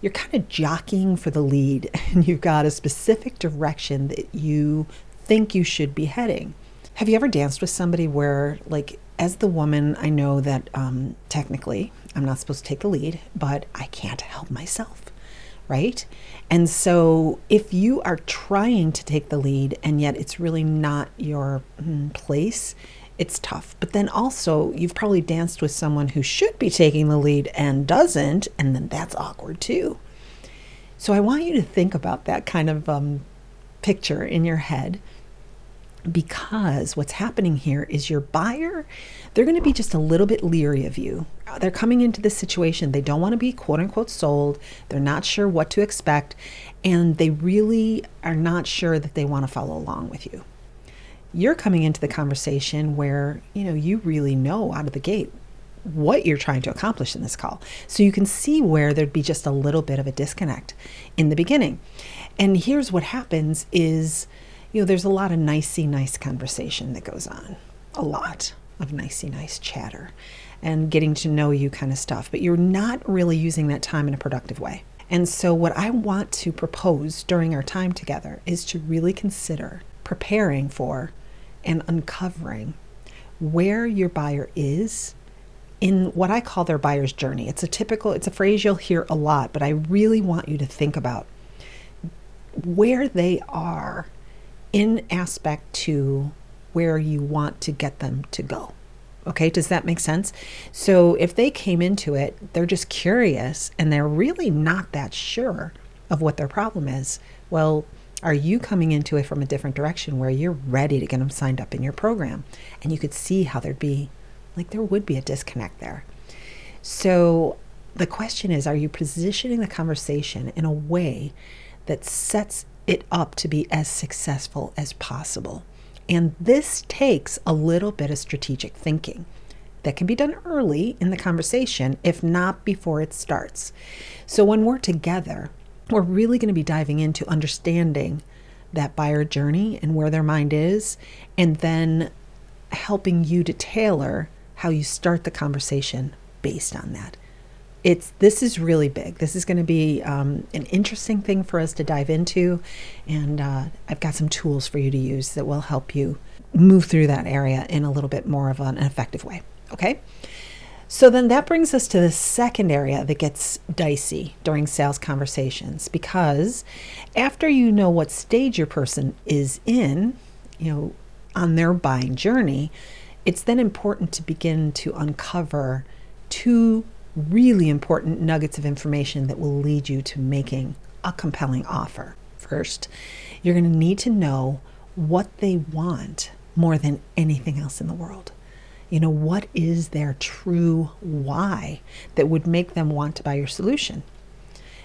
you're 0.00 0.12
kind 0.12 0.35
of 0.35 0.49
jockeying 0.49 1.17
for 1.17 1.31
the 1.31 1.43
lead 1.43 1.91
and 2.12 2.27
you've 2.27 2.41
got 2.41 2.67
a 2.67 2.71
specific 2.71 3.39
direction 3.39 4.09
that 4.09 4.35
you 4.35 4.87
think 5.25 5.55
you 5.55 5.62
should 5.62 5.95
be 5.95 6.07
heading. 6.07 6.55
Have 6.95 7.09
you 7.09 7.15
ever 7.15 7.29
danced 7.29 7.61
with 7.61 7.71
somebody 7.71 8.09
where, 8.09 8.59
like, 8.67 8.99
as 9.21 9.37
the 9.37 9.47
woman, 9.47 9.97
I 10.00 10.09
know 10.09 10.41
that 10.41 10.69
um, 10.75 11.15
technically 11.29 11.93
I'm 12.17 12.25
not 12.25 12.39
supposed 12.39 12.65
to 12.65 12.69
take 12.69 12.81
the 12.81 12.89
lead, 12.89 13.21
but 13.37 13.67
I 13.75 13.85
can't 13.87 14.21
help 14.23 14.50
myself 14.50 15.03
right? 15.71 16.05
And 16.50 16.69
so 16.69 17.39
if 17.49 17.73
you 17.73 18.03
are 18.03 18.17
trying 18.17 18.91
to 18.91 19.05
take 19.05 19.29
the 19.29 19.39
lead 19.39 19.79
and 19.85 20.00
yet 20.00 20.17
it's 20.17 20.41
really 20.41 20.65
not 20.65 21.11
your 21.17 21.62
mm, 21.81 22.12
place, 22.12 22.75
it's 23.19 23.39
tough. 23.39 23.77
But 23.79 23.93
then 23.93 24.09
also, 24.09 24.73
you've 24.73 24.97
probably 24.97 25.21
danced 25.21 25.62
with 25.62 25.71
someone 25.71 26.09
who 26.09 26.25
should 26.25 26.59
be 26.59 26.71
taking 26.71 27.09
the 27.09 27.17
lead 27.17 27.53
and 27.55 27.87
doesn't, 27.87 28.49
and 28.59 28.75
then 28.75 28.89
that's 28.89 29.15
awkward 29.15 29.61
too. 29.61 30.00
So 30.99 31.12
I 31.12 31.21
want 31.21 31.45
you 31.45 31.53
to 31.53 31.62
think 31.62 31.95
about 31.95 32.25
that 32.25 32.47
kind 32.47 32.69
of 32.69 32.89
um, 32.89 33.21
picture 33.81 34.25
in 34.25 34.45
your 34.45 34.57
head 34.57 35.00
because 36.11 36.97
what's 36.97 37.12
happening 37.12 37.57
here 37.57 37.85
is 37.85 38.11
your 38.11 38.21
buyer 38.21 38.87
they're 39.35 39.45
going 39.45 39.57
to 39.57 39.62
be 39.62 39.73
just 39.73 39.95
a 39.95 39.99
little 39.99 40.26
bit 40.26 40.42
leery 40.42 40.85
of 40.85 40.99
you. 40.99 41.26
Uh, 41.47 41.59
they're 41.59 41.71
coming 41.71 42.00
into 42.00 42.21
this 42.21 42.37
situation 42.37 42.92
they 42.92 43.00
don't 43.00 43.21
want 43.21 43.33
to 43.33 43.37
be 43.37 43.52
quote 43.52 43.80
unquote 43.80 44.11
sold 44.11 44.59
they're 44.88 45.00
not 45.00 45.25
sure 45.25 45.49
what 45.49 45.71
to 45.71 45.80
expect 45.80 46.35
and 46.85 47.16
they 47.19 47.30
really 47.30 48.04
are 48.23 48.35
not 48.35 48.66
sure 48.66 48.99
that 48.99 49.14
they 49.14 49.25
want 49.25 49.47
to 49.47 49.52
follow 49.52 49.76
along 49.76 50.09
with 50.09 50.26
you. 50.33 50.45
You're 51.33 51.54
coming 51.54 51.85
into 51.85 52.00
the 52.00 52.09
conversation 52.09 52.97
where 52.97 53.42
you 53.52 53.64
know 53.64 53.75
you 53.75 53.99
really 53.99 54.35
know 54.35 54.73
out 54.73 54.87
of 54.87 54.92
the 54.92 55.00
gate 55.00 55.33
what 55.85 56.26
you're 56.26 56.37
trying 56.37 56.62
to 56.62 56.71
accomplish 56.71 57.16
in 57.16 57.23
this 57.23 57.37
call. 57.37 57.61
So 57.87 58.02
you 58.02 58.12
can 58.12 58.26
see 58.26 58.61
where 58.61 58.92
there'd 58.92 59.12
be 59.12 59.23
just 59.23 59.47
a 59.47 59.50
little 59.50 59.83
bit 59.83 59.99
of 59.99 60.07
a 60.07 60.12
disconnect 60.12 60.75
in 61.16 61.28
the 61.30 61.37
beginning. 61.37 61.80
And 62.38 62.57
here's 62.57 62.92
what 62.92 63.02
happens 63.02 63.66
is 63.73 64.26
you 64.73 64.83
know, 64.83 64.87
there's 64.87 65.05
a 65.05 65.11
lot 65.11 65.33
of 65.33 65.39
nicey 65.39 65.87
nice 65.87 66.17
conversation 66.17 66.93
that 66.93 67.05
goes 67.05 67.27
on, 67.27 67.57
a 67.95 68.03
lot 68.03 68.55
of 68.79 68.93
nicey 68.93 69.29
nice 69.29 69.59
chatter 69.59 70.11
and 70.62 70.91
getting 70.91 71.15
to 71.15 71.29
know 71.29 71.50
you 71.50 71.71
kind 71.71 71.91
of 71.91 71.99
stuff, 71.99 72.31
but 72.31 72.41
you're 72.41 72.57
not 72.57 73.09
really 73.09 73.37
using 73.37 73.69
that 73.69 73.83
time 73.83 74.07
in 74.09 74.15
a 74.15 74.19
productive 74.19 74.61
way. 74.61 74.85
And 75.09 75.29
so, 75.29 75.53
what 75.53 75.77
I 75.77 75.91
want 75.91 76.31
to 76.33 76.53
propose 76.53 77.25
during 77.25 77.55
our 77.55 77.65
time 77.65 77.93
together 77.93 78.41
is 78.47 78.65
to 78.67 78.79
really 78.79 79.12
consider 79.12 79.83
preparing 80.05 80.69
for 80.69 81.11
and 81.65 81.83
uncovering 81.89 82.75
where 83.41 83.87
your 83.87 84.09
buyer 84.09 84.50
is 84.55 85.15
in 85.81 86.07
what 86.12 86.31
I 86.31 86.41
call 86.41 86.65
their 86.65 86.79
buyer's 86.79 87.12
journey. 87.12 87.49
It's 87.49 87.62
a 87.62 87.69
typical, 87.69 88.12
it's 88.12 88.27
a 88.27 88.31
phrase 88.31 88.65
you'll 88.65 88.77
hear 88.77 89.07
a 89.09 89.15
lot, 89.15 89.53
but 89.53 89.62
I 89.62 89.71
really 89.71 90.21
want 90.21 90.49
you 90.49 90.59
to 90.59 90.67
think 90.67 90.97
about 90.97 91.27
where 92.65 93.09
they 93.09 93.41
are 93.49 94.07
in 94.73 95.05
aspect 95.11 95.73
to 95.73 96.33
where 96.73 96.99
you 96.99 97.21
want 97.21 97.61
to 97.62 97.73
get 97.73 97.99
them 97.99 98.25
to 98.31 98.43
go. 98.43 98.73
Okay, 99.27 99.50
does 99.50 99.69
that 99.69 99.85
make 99.85 100.00
sense? 100.00 100.33
So 100.73 101.15
if 101.17 101.35
they 101.35 101.50
came 101.50 101.83
into 101.83 102.15
it, 102.15 102.53
they're 102.53 102.67
just 102.67 102.89
curious 102.89 103.71
and 103.79 103.93
they're 103.93 104.09
really 104.09 104.50
not 104.50 104.93
that 104.93 105.12
sure 105.12 105.73
of 106.09 106.23
what 106.23 106.37
their 106.37 106.49
problem 106.49 106.89
is. 106.89 107.21
Well, 107.50 107.85
are 108.23 108.35
you 108.35 108.59
coming 108.59 108.93
into 108.93 109.17
it 109.17 109.27
from 109.27 109.43
a 109.43 109.47
different 109.47 109.77
direction 109.77 110.19
where 110.19 110.31
you're 110.31 110.53
ready 110.53 111.00
to 111.00 111.07
get 111.07 111.19
them 111.19 111.31
signed 111.31 111.61
up 111.61 111.75
in 111.75 111.83
your 111.83 111.93
program? 111.93 112.45
And 112.83 112.93
you 112.93 112.99
could 112.99 113.15
see 113.15 113.45
how 113.45 113.61
there'd 113.61 113.79
be 113.79 114.11
Like 114.57 114.71
there 114.71 114.83
would 114.83 115.07
be 115.07 115.17
a 115.17 115.23
disconnect 115.23 115.81
there. 115.81 116.05
So 116.83 117.57
the 117.95 118.07
question 118.07 118.50
is 118.50 118.67
are 118.67 118.77
you 118.77 118.89
positioning 118.89 119.61
the 119.61 119.67
conversation 119.67 120.53
in 120.57 120.65
a 120.65 120.73
way 120.73 121.33
that 121.87 122.05
sets 122.05 122.67
it 122.90 123.04
up 123.11 123.35
to 123.37 123.49
be 123.49 123.70
as 123.70 123.88
successful 123.88 124.73
as 124.76 124.92
possible? 124.94 125.62
And 126.09 126.35
this 126.40 126.85
takes 126.88 127.38
a 127.47 127.52
little 127.52 127.92
bit 127.92 128.11
of 128.11 128.18
strategic 128.18 128.75
thinking 128.75 129.26
that 129.85 129.97
can 129.97 130.06
be 130.06 130.14
done 130.14 130.35
early 130.44 130.97
in 131.00 131.11
the 131.11 131.16
conversation, 131.16 131.97
if 132.02 132.23
not 132.23 132.64
before 132.64 133.00
it 133.00 133.14
starts. 133.14 133.73
So 134.26 134.44
when 134.44 134.64
we're 134.64 134.78
together, 134.78 135.50
we're 135.88 136.00
really 136.00 136.38
going 136.38 136.49
to 136.49 136.54
be 136.54 136.62
diving 136.62 136.99
into 136.99 137.28
understanding 137.28 138.23
that 138.73 138.97
buyer 138.97 139.25
journey 139.25 139.78
and 139.82 139.94
where 139.94 140.11
their 140.11 140.23
mind 140.23 140.52
is, 140.52 140.97
and 141.38 141.56
then 141.56 142.11
helping 142.73 143.25
you 143.25 143.42
to 143.44 143.52
tailor 143.52 144.28
how 144.56 144.68
you 144.68 144.85
start 144.85 145.25
the 145.25 145.30
conversation 145.30 146.14
based 146.42 146.76
on 146.76 146.92
that. 146.92 147.16
It's 147.83 148.13
this 148.19 148.43
is 148.43 148.59
really 148.59 148.89
big. 148.89 149.17
This 149.17 149.35
is 149.35 149.45
going 149.45 149.57
to 149.57 149.65
be 149.65 150.03
um, 150.03 150.47
an 150.53 150.67
interesting 150.67 151.23
thing 151.23 151.43
for 151.43 151.59
us 151.61 151.73
to 151.75 151.85
dive 151.85 152.11
into, 152.11 152.63
and 153.07 153.41
uh, 153.41 153.65
I've 153.89 154.01
got 154.01 154.15
some 154.15 154.29
tools 154.29 154.67
for 154.67 154.79
you 154.79 154.91
to 154.91 154.99
use 154.99 155.35
that 155.35 155.47
will 155.47 155.63
help 155.63 155.95
you 155.95 156.19
move 156.53 156.85
through 156.85 157.07
that 157.07 157.27
area 157.27 157.67
in 157.71 157.85
a 157.85 157.91
little 157.91 158.09
bit 158.09 158.27
more 158.27 158.51
of 158.51 158.61
an 158.61 158.77
effective 158.79 159.25
way. 159.25 159.43
Okay. 159.73 160.01
So 160.93 161.09
then 161.09 161.29
that 161.29 161.47
brings 161.47 161.73
us 161.73 161.87
to 161.89 162.01
the 162.01 162.11
second 162.11 162.73
area 162.73 163.05
that 163.05 163.19
gets 163.19 163.61
dicey 163.73 164.35
during 164.43 164.67
sales 164.67 164.99
conversations 164.99 165.87
because 165.87 166.65
after 167.15 167.49
you 167.49 167.71
know 167.71 167.89
what 167.89 168.11
stage 168.11 168.59
your 168.59 168.67
person 168.67 169.15
is 169.25 169.61
in, 169.65 170.17
you 170.59 170.75
know, 170.75 170.93
on 171.37 171.55
their 171.55 171.73
buying 171.73 172.17
journey, 172.17 172.73
it's 173.25 173.43
then 173.43 173.61
important 173.61 174.11
to 174.13 174.23
begin 174.23 174.73
to 174.73 174.93
uncover 174.95 175.85
two 176.29 176.85
really 177.17 177.69
important 177.69 178.21
nuggets 178.21 178.59
of 178.59 178.67
information 178.67 179.26
that 179.26 179.38
will 179.38 179.59
lead 179.59 179.88
you 179.88 180.02
to 180.02 180.21
making 180.21 180.76
a 181.05 181.12
compelling 181.12 181.67
offer. 181.67 182.17
First, 182.38 182.88
you're 183.43 183.55
going 183.55 183.71
to 183.71 183.79
need 183.79 183.99
to 184.00 184.11
know 184.11 184.61
what 184.95 185.35
they 185.38 185.57
want 185.57 186.31
more 186.57 186.79
than 186.79 187.00
anything 187.17 187.59
else 187.59 187.81
in 187.81 187.87
the 187.87 187.95
world. 187.95 188.33
You 188.88 189.00
know, 189.00 189.11
what 189.11 189.47
is 189.55 189.88
their 189.88 190.17
true 190.19 190.90
why 191.00 191.81
that 192.17 192.29
would 192.29 192.47
make 192.47 192.75
them 192.75 192.90
want 192.90 193.17
to 193.17 193.23
buy 193.23 193.35
your 193.35 193.47
solution? 193.47 194.02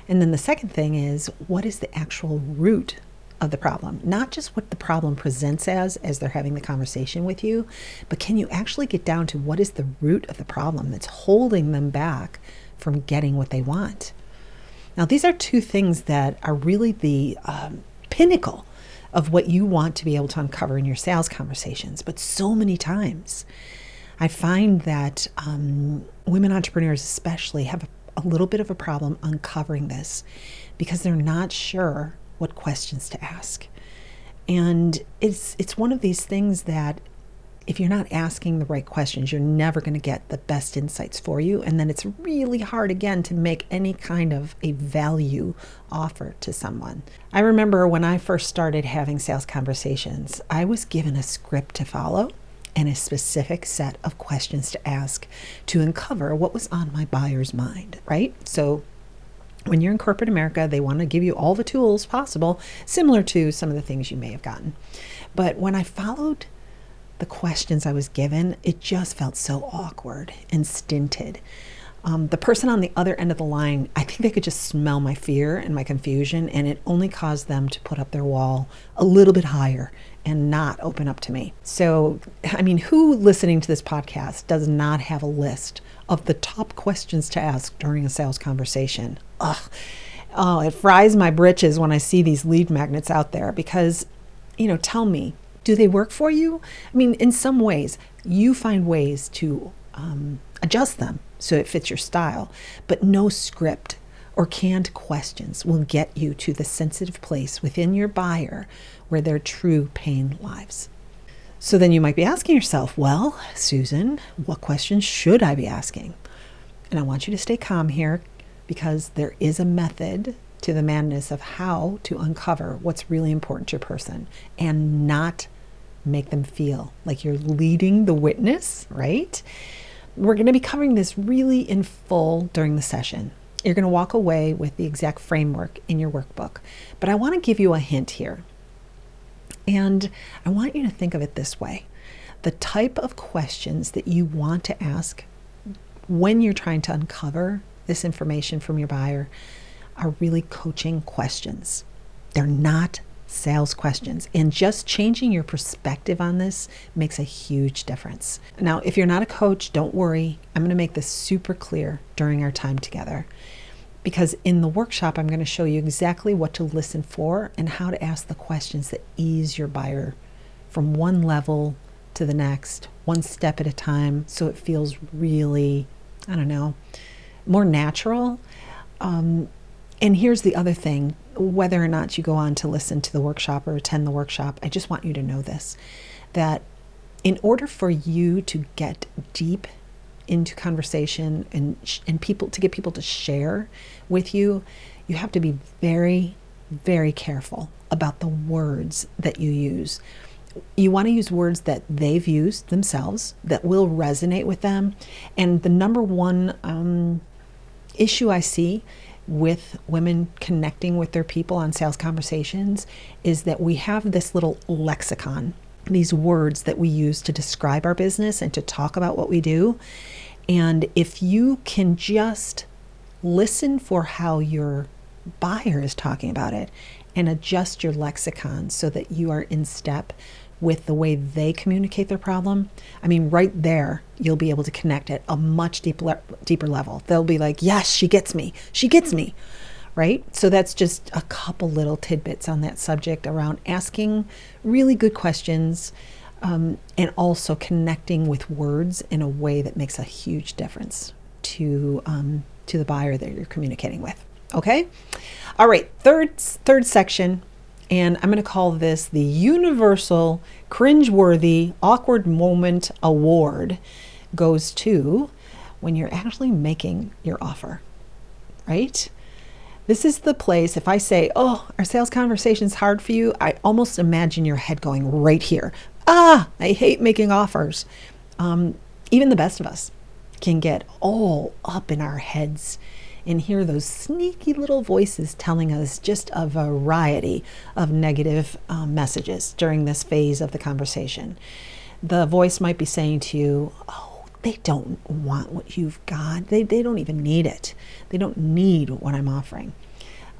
And 0.08 0.22
then 0.22 0.32
the 0.32 0.38
second 0.38 0.70
thing 0.70 0.96
is 0.96 1.32
what 1.48 1.66
is 1.66 1.80
the 1.80 1.98
actual 1.98 2.40
root 2.40 2.98
of 3.42 3.52
the 3.52 3.58
problem? 3.58 4.00
Not 4.04 4.32
just 4.32 4.56
what 4.56 4.70
the 4.70 4.76
problem 4.76 5.16
presents 5.16 5.68
as 5.68 5.98
as 5.98 6.20
they're 6.20 6.30
having 6.30 6.54
the 6.54 6.62
conversation 6.62 7.26
with 7.26 7.44
you, 7.44 7.68
but 8.10 8.20
can 8.20 8.38
you 8.38 8.48
actually 8.50 8.88
get 8.88 9.06
down 9.06 9.28
to 9.28 9.38
what 9.38 9.60
is 9.60 9.72
the 9.72 9.88
root 10.02 10.26
of 10.30 10.38
the 10.38 10.46
problem 10.46 10.92
that's 10.92 11.06
holding 11.06 11.72
them 11.72 11.90
back 11.90 12.40
from 12.78 13.02
getting 13.02 13.38
what 13.38 13.50
they 13.50 13.62
want? 13.62 14.14
Now, 14.98 15.06
these 15.06 15.26
are 15.26 15.34
two 15.34 15.62
things 15.62 16.04
that 16.04 16.38
are 16.44 16.54
really 16.54 16.94
the 16.94 17.38
um, 17.46 17.84
pinnacle 18.10 18.66
of 19.14 19.32
what 19.32 19.50
you 19.50 19.66
want 19.66 19.96
to 19.96 20.06
be 20.06 20.16
able 20.16 20.28
to 20.30 20.40
uncover 20.40 20.78
in 20.78 20.86
your 20.86 20.96
sales 20.96 21.30
conversations. 21.30 22.02
But 22.02 22.20
so 22.20 22.56
many 22.56 22.78
times, 22.78 23.46
I 24.20 24.28
find 24.28 24.82
that 24.82 25.28
um, 25.38 26.06
women 26.26 26.52
entrepreneurs, 26.52 27.02
especially, 27.02 27.66
have 27.66 27.84
a, 27.84 27.88
a 28.18 28.22
little 28.22 28.48
bit 28.48 28.60
of 28.60 28.70
a 28.70 28.76
problem 28.76 29.18
uncovering 29.24 29.88
this 29.88 30.24
because 30.78 31.04
they're 31.04 31.16
not 31.16 31.52
sure 31.52 32.16
what 32.38 32.56
questions 32.56 33.10
to 33.10 33.24
ask. 33.24 33.68
And 34.48 35.02
it's 35.22 35.56
it's 35.58 35.78
one 35.78 35.92
of 35.92 36.02
these 36.02 36.24
things 36.26 36.64
that 36.64 37.02
if 37.68 37.80
you're 37.80 37.90
not 37.90 38.12
asking 38.12 38.60
the 38.60 38.66
right 38.66 38.86
questions, 38.86 39.32
you're 39.32 39.42
never 39.42 39.82
going 39.82 39.94
to 39.94 40.00
get 40.00 40.30
the 40.30 40.38
best 40.38 40.78
insights 40.78 41.20
for 41.20 41.40
you. 41.40 41.64
And 41.64 41.80
then 41.80 41.90
it's 41.90 42.06
really 42.06 42.60
hard 42.60 42.92
again 42.92 43.24
to 43.24 43.34
make 43.34 43.66
any 43.72 43.94
kind 43.94 44.34
of 44.34 44.56
a 44.62 44.74
value 44.74 45.56
offer 45.92 46.36
to 46.42 46.54
someone. 46.54 47.02
I 47.34 47.40
remember 47.40 47.88
when 47.88 48.04
I 48.04 48.18
first 48.18 48.48
started 48.48 48.86
having 48.86 49.18
sales 49.18 49.46
conversations, 49.46 50.42
I 50.50 50.64
was 50.66 50.86
given 50.86 51.16
a 51.16 51.24
script 51.24 51.76
to 51.76 51.86
follow 51.86 52.30
and 52.76 52.90
a 52.90 52.96
specific 52.96 53.66
set 53.66 53.98
of 54.04 54.18
questions 54.18 54.70
to 54.72 54.88
ask 54.88 55.28
to 55.68 55.82
uncover 55.82 56.36
what 56.36 56.54
was 56.54 56.68
on 56.72 56.92
my 56.94 57.06
buyer's 57.06 57.54
mind, 57.54 58.00
right? 58.06 58.36
So 58.48 58.84
when 59.66 59.82
you're 59.82 59.92
in 59.92 59.98
corporate 59.98 60.30
America, 60.30 60.68
they 60.70 60.80
want 60.80 61.00
to 61.00 61.06
give 61.06 61.24
you 61.24 61.34
all 61.34 61.56
the 61.56 61.64
tools 61.64 62.06
possible, 62.06 62.60
similar 62.86 63.24
to 63.24 63.52
some 63.52 63.70
of 63.70 63.76
the 63.76 63.82
things 63.82 64.12
you 64.12 64.18
may 64.18 64.32
have 64.32 64.42
gotten. 64.42 64.76
But 65.36 65.58
when 65.58 65.76
I 65.76 65.84
followed 65.84 66.46
the 67.20 67.26
questions 67.26 67.86
I 67.86 67.94
was 67.94 68.10
given, 68.10 68.58
it 68.64 68.80
just 68.80 69.18
felt 69.18 69.36
so 69.36 69.70
awkward 69.72 70.34
and 70.52 70.68
stinted. 70.68 71.40
Um, 72.04 72.28
the 72.28 72.38
person 72.38 72.70
on 72.70 72.82
the 72.82 72.92
other 72.96 73.20
end 73.20 73.32
of 73.32 73.40
the 73.40 73.44
line, 73.44 73.90
I 73.96 74.04
think 74.04 74.20
they 74.20 74.30
could 74.30 74.44
just 74.44 74.62
smell 74.62 75.00
my 75.00 75.16
fear 75.16 75.58
and 75.58 75.74
my 75.74 75.84
confusion, 75.84 76.48
and 76.50 76.68
it 76.68 76.80
only 76.86 77.10
caused 77.10 77.48
them 77.48 77.68
to 77.70 77.82
put 77.82 77.98
up 77.98 78.12
their 78.12 78.24
wall 78.24 78.70
a 78.96 79.04
little 79.04 79.34
bit 79.34 79.46
higher 79.46 79.92
and 80.24 80.52
not 80.52 80.80
open 80.82 81.08
up 81.08 81.20
to 81.22 81.32
me. 81.32 81.54
So, 81.64 82.20
I 82.44 82.62
mean, 82.62 82.78
who 82.78 83.16
listening 83.16 83.60
to 83.62 83.68
this 83.68 83.82
podcast 83.82 84.46
does 84.46 84.68
not 84.68 85.02
have 85.02 85.24
a 85.24 85.28
list 85.28 85.82
of 86.08 86.26
the 86.26 86.36
top 86.36 86.76
questions 86.76 87.28
to 87.30 87.42
ask 87.42 87.78
during 87.80 88.06
a 88.06 88.10
sales 88.10 88.38
conversation? 88.38 89.18
Ugh. 89.40 89.70
Oh, 90.36 90.60
it 90.60 90.74
fries 90.74 91.16
my 91.16 91.32
britches 91.32 91.80
when 91.80 91.92
I 91.92 91.98
see 91.98 92.22
these 92.22 92.44
lead 92.44 92.70
magnets 92.70 93.10
out 93.10 93.32
there 93.32 93.52
because, 93.52 94.06
you 94.58 94.68
know, 94.68 94.78
tell 94.78 95.06
me, 95.06 95.34
do 95.64 95.76
they 95.76 95.88
work 95.88 96.12
for 96.12 96.30
you? 96.30 96.62
I 96.94 96.98
mean, 96.98 97.14
in 97.16 97.32
some 97.32 97.60
ways, 97.60 97.98
you 98.24 98.54
find 98.54 98.86
ways 98.86 99.30
to 99.30 99.72
um, 99.94 100.40
adjust 100.62 100.98
them 100.98 101.20
so 101.40 101.56
it 101.56 101.68
fits 101.68 101.90
your 101.90 101.98
style, 101.98 102.52
but 102.88 103.02
no 103.02 103.30
script 103.30 103.98
or 104.36 104.46
canned 104.46 104.94
questions 104.94 105.66
will 105.66 105.84
get 105.84 106.16
you 106.18 106.34
to 106.34 106.54
the 106.54 106.66
sensitive 106.66 107.22
place 107.22 107.62
within 107.62 107.94
your 107.94 108.10
buyer 108.10 108.68
where 109.08 109.22
their 109.22 109.40
true 109.40 109.90
pain 109.94 110.38
lives. 110.42 110.90
So 111.60 111.78
then 111.78 111.92
you 111.92 112.02
might 112.02 112.18
be 112.18 112.26
asking 112.26 112.56
yourself, 112.56 112.98
well, 112.98 113.40
Susan, 113.56 114.20
what 114.46 114.62
questions 114.62 115.04
should 115.04 115.42
I 115.42 115.56
be 115.56 115.66
asking? 115.66 116.14
And 116.92 117.00
I 117.00 117.04
want 117.04 117.28
you 117.28 117.32
to 117.32 117.38
stay 117.38 117.58
calm 117.58 117.90
here 117.90 118.22
because 118.68 119.10
there 119.10 119.36
is 119.40 119.60
a 119.60 119.66
method 119.66 120.36
to 120.62 120.74
the 120.74 120.82
madness 120.82 121.32
of 121.32 121.42
how 121.42 122.00
to 122.04 122.18
uncover 122.18 122.80
what's 122.82 123.10
really 123.10 123.32
important 123.32 123.68
to 123.68 123.74
your 123.74 123.80
person 123.80 124.28
and 124.58 125.06
not 125.06 125.48
make 126.04 126.30
them 126.30 126.44
feel 126.44 126.94
like 127.06 127.24
you're 127.24 127.38
leading 127.38 128.06
the 128.06 128.14
witness, 128.14 128.88
right? 128.90 129.42
We're 130.16 130.36
going 130.36 130.46
to 130.46 130.54
be 130.54 130.60
covering 130.60 130.96
this 130.96 131.18
really 131.18 131.62
in 131.62 131.84
full 131.84 132.50
during 132.54 132.76
the 132.76 132.82
session. 132.82 133.32
You're 133.64 133.76
going 133.76 133.84
to 133.84 133.90
walk 133.90 134.14
away 134.14 134.54
with 134.54 134.78
the 134.78 134.86
exact 134.86 135.20
framework 135.20 135.80
in 135.88 136.00
your 136.00 136.10
workbook. 136.10 136.58
But 137.00 137.10
I 137.10 137.16
want 137.16 137.34
to 137.34 137.40
give 137.42 137.60
you 137.60 137.74
a 137.74 137.80
hint 137.80 138.12
here. 138.12 138.44
And 139.68 140.10
I 140.46 140.50
want 140.50 140.76
you 140.76 140.84
to 140.84 140.92
think 140.92 141.14
of 141.14 141.22
it 141.22 141.36
this 141.36 141.60
way 141.60 141.86
the 142.44 142.52
type 142.52 143.00
of 143.00 143.16
questions 143.16 143.92
that 143.92 144.08
you 144.08 144.24
want 144.24 144.64
to 144.64 144.84
ask 144.84 145.26
when 146.08 146.42
you're 146.42 146.54
trying 146.54 146.80
to 146.80 146.92
uncover 146.92 147.64
this 147.88 148.06
information 148.06 148.60
from 148.60 148.80
your 148.80 148.88
buyer 148.88 149.30
are 149.98 150.16
really 150.20 150.44
coaching 150.44 151.02
questions. 151.02 151.84
They're 152.34 152.46
not 152.46 153.00
sales 153.28 153.74
questions. 153.74 154.30
And 154.34 154.52
just 154.52 154.86
changing 154.86 155.32
your 155.32 155.44
perspective 155.44 156.22
on 156.22 156.38
this 156.38 156.68
makes 156.96 157.20
a 157.20 157.24
huge 157.24 157.84
difference. 157.84 158.40
Now, 158.60 158.80
if 158.80 158.98
you're 158.98 159.06
not 159.06 159.24
a 159.24 159.28
coach, 159.28 159.74
don't 159.74 159.96
worry. 159.96 160.40
I'm 160.56 160.62
going 160.62 160.70
to 160.70 160.76
make 160.76 160.94
this 160.94 161.08
super 161.08 161.54
clear 161.54 162.00
during 162.16 162.44
our 162.44 162.52
time 162.52 162.80
together 162.80 163.26
because 164.06 164.36
in 164.44 164.62
the 164.62 164.68
workshop, 164.68 165.18
I'm 165.18 165.28
going 165.28 165.40
to 165.40 165.46
show 165.46 165.64
you 165.64 165.80
exactly 165.80 166.36
what 166.36 166.54
to 166.54 166.64
listen 166.64 167.02
for 167.02 167.52
and 167.58 167.68
how 167.68 167.90
to 167.90 168.04
ask 168.04 168.28
the 168.28 168.36
questions 168.36 168.92
that 168.92 169.04
ease 169.18 169.58
your 169.58 169.68
buyer 169.68 170.14
from 170.70 170.94
one 170.94 171.24
level 171.24 171.76
to 172.14 172.26
the 172.26 172.34
next, 172.34 172.88
one 173.06 173.24
step 173.24 173.60
at 173.60 173.66
a 173.66 173.74
time, 173.74 174.24
so 174.28 174.48
it 174.48 174.58
feels 174.58 174.96
really, 175.12 175.88
I 176.28 176.36
don't 176.36 176.48
know, 176.48 176.76
more 177.46 177.66
natural. 177.66 178.40
Um, 179.02 179.50
and 180.02 180.18
here's 180.18 180.42
the 180.42 180.56
other 180.56 180.74
thing 180.74 181.16
whether 181.36 181.84
or 181.84 181.88
not 181.88 182.18
you 182.18 182.24
go 182.24 182.36
on 182.36 182.56
to 182.56 182.68
listen 182.68 183.02
to 183.02 183.12
the 183.12 183.20
workshop 183.20 183.68
or 183.68 183.76
attend 183.76 184.08
the 184.08 184.12
workshop, 184.12 184.60
I 184.64 184.70
just 184.70 184.90
want 184.90 185.04
you 185.04 185.14
to 185.14 185.22
know 185.22 185.42
this 185.42 185.78
that 186.34 186.62
in 187.24 187.40
order 187.42 187.66
for 187.66 187.90
you 187.90 188.42
to 188.42 188.66
get 188.76 189.06
deep 189.34 189.68
into 190.28 190.56
conversation 190.56 191.46
and 191.52 191.78
and 192.08 192.20
people 192.22 192.50
to 192.50 192.62
get 192.62 192.72
people 192.72 192.92
to 192.94 193.02
share 193.02 193.70
with 194.10 194.34
you, 194.34 194.64
you 195.08 195.16
have 195.16 195.32
to 195.34 195.40
be 195.40 195.58
very 195.82 196.36
very 196.72 197.12
careful 197.12 197.70
about 197.92 198.20
the 198.20 198.28
words 198.28 199.08
that 199.20 199.40
you 199.40 199.52
use. 199.52 200.00
You 200.76 200.90
want 200.90 201.08
to 201.08 201.12
use 201.12 201.32
words 201.32 201.62
that 201.62 201.84
they've 201.90 202.28
used 202.28 202.70
themselves 202.70 203.36
that 203.44 203.64
will 203.64 203.88
resonate 203.88 204.46
with 204.46 204.62
them. 204.62 204.96
And 205.38 205.62
the 205.64 205.70
number 205.70 206.02
one 206.02 206.58
um, 206.64 207.22
issue 208.02 208.32
I 208.32 208.40
see 208.40 208.84
with 209.28 209.80
women 209.88 210.32
connecting 210.40 210.98
with 210.98 211.12
their 211.12 211.24
people 211.24 211.58
on 211.58 211.74
sales 211.74 211.98
conversations 211.98 212.86
is 213.24 213.44
that 213.44 213.60
we 213.60 213.76
have 213.76 214.12
this 214.12 214.36
little 214.36 214.58
lexicon 214.68 215.54
these 215.86 216.14
words 216.14 216.64
that 216.64 216.78
we 216.78 216.88
use 216.88 217.22
to 217.22 217.32
describe 217.32 217.86
our 217.86 217.94
business 217.94 218.42
and 218.42 218.54
to 218.54 218.62
talk 218.62 218.98
about 218.98 219.18
what 219.18 219.30
we 219.30 219.42
do. 219.42 219.78
And 220.48 220.86
if 220.96 221.22
you 221.22 221.58
can 221.64 221.96
just 221.96 222.66
listen 223.24 223.80
for 223.80 224.04
how 224.04 224.40
your 224.40 224.88
buyer 225.40 225.82
is 225.82 225.96
talking 225.96 226.30
about 226.30 226.54
it 226.54 226.70
and 227.16 227.30
adjust 227.30 227.84
your 227.84 227.94
lexicon 227.94 228.70
so 228.70 228.90
that 228.90 229.12
you 229.12 229.32
are 229.32 229.44
in 229.44 229.66
step 229.66 230.14
with 230.62 230.86
the 230.86 230.94
way 230.94 231.16
they 231.16 231.54
communicate 231.54 232.08
their 232.08 232.18
problem, 232.18 232.70
I 233.04 233.08
mean, 233.08 233.30
right 233.30 233.52
there, 233.62 234.04
you'll 234.18 234.36
be 234.36 234.50
able 234.50 234.64
to 234.64 234.72
connect 234.72 235.10
at 235.10 235.22
a 235.28 235.36
much 235.36 235.82
deeper, 235.82 236.22
deeper 236.44 236.68
level. 236.68 237.04
They'll 237.08 237.24
be 237.24 237.38
like, 237.38 237.62
yes, 237.62 237.92
she 237.92 238.08
gets 238.08 238.34
me. 238.34 238.54
She 238.72 238.88
gets 238.88 239.14
me. 239.14 239.34
Right? 239.96 240.26
So 240.36 240.50
that's 240.50 240.74
just 240.74 241.10
a 241.14 241.22
couple 241.24 241.70
little 241.70 241.96
tidbits 241.96 242.50
on 242.50 242.60
that 242.62 242.78
subject 242.78 243.26
around 243.26 243.60
asking 243.66 244.26
really 244.62 244.94
good 244.94 245.14
questions 245.14 245.94
um, 246.42 246.78
and 246.98 247.14
also 247.16 247.56
connecting 247.56 248.28
with 248.28 248.50
words 248.50 249.02
in 249.10 249.22
a 249.22 249.28
way 249.28 249.62
that 249.62 249.78
makes 249.78 249.98
a 249.98 250.04
huge 250.04 250.56
difference 250.56 251.14
to 251.44 252.02
um, 252.06 252.44
to 252.66 252.78
the 252.78 252.86
buyer 252.86 253.18
that 253.18 253.32
you're 253.32 253.46
communicating 253.46 254.02
with. 254.02 254.24
Okay? 254.54 254.88
All 255.58 255.68
right, 255.68 255.90
third 256.00 256.38
third 256.38 256.86
section 256.86 257.42
and 257.90 258.18
I'm 258.18 258.32
going 258.32 258.38
to 258.38 258.44
call 258.44 258.72
this 258.72 259.06
the 259.06 259.22
Universal 259.22 260.42
Cringeworthy 260.70 261.74
Awkward 261.82 262.26
Moment 262.26 262.92
Award 263.04 263.78
goes 264.36 264.72
to 264.72 265.30
when 265.82 265.96
you're 265.96 266.14
actually 266.14 266.52
making 266.52 267.12
your 267.24 267.38
offer, 267.42 267.82
right? 268.68 269.10
This 269.88 270.04
is 270.04 270.20
the 270.20 270.34
place, 270.34 270.76
if 270.76 270.88
I 270.88 270.98
say, 270.98 271.30
oh, 271.36 271.68
our 271.78 271.86
sales 271.86 272.10
conversation 272.10 272.66
is 272.66 272.76
hard 272.76 273.02
for 273.02 273.12
you, 273.12 273.34
I 273.40 273.56
almost 273.64 274.00
imagine 274.00 274.46
your 274.46 274.56
head 274.56 274.82
going 274.82 275.12
right 275.12 275.44
here. 275.44 275.72
Ah, 276.08 276.50
I 276.60 276.72
hate 276.72 277.02
making 277.02 277.32
offers. 277.32 277.86
Um, 278.40 278.76
even 279.12 279.30
the 279.30 279.36
best 279.36 279.60
of 279.60 279.68
us 279.68 279.92
can 280.42 280.60
get 280.60 280.84
all 281.00 281.54
up 281.64 281.92
in 281.92 282.02
our 282.02 282.18
heads 282.18 282.80
and 283.26 283.42
hear 283.42 283.66
those 283.66 283.86
sneaky 283.86 284.54
little 284.54 284.82
voices 284.82 285.34
telling 285.36 285.72
us 285.72 286.00
just 286.00 286.30
a 286.34 286.48
variety 286.48 287.44
of 287.76 287.92
negative 287.92 288.58
um, 288.70 288.94
messages 288.94 289.54
during 289.58 289.86
this 289.86 290.04
phase 290.04 290.42
of 290.42 290.52
the 290.52 290.60
conversation. 290.60 291.38
The 292.04 292.26
voice 292.26 292.60
might 292.60 292.78
be 292.78 292.86
saying 292.86 293.22
to 293.22 293.38
you, 293.38 293.72
Oh, 293.90 294.26
they 294.42 294.60
don't 294.64 295.00
want 295.10 295.52
what 295.52 295.78
you've 295.78 296.04
got. 296.06 296.48
They, 296.48 296.64
they 296.64 296.84
don't 296.84 297.00
even 297.00 297.24
need 297.24 297.48
it. 297.48 297.74
They 298.10 298.18
don't 298.18 298.38
need 298.38 298.90
what 298.90 299.16
I'm 299.16 299.28
offering. 299.28 299.74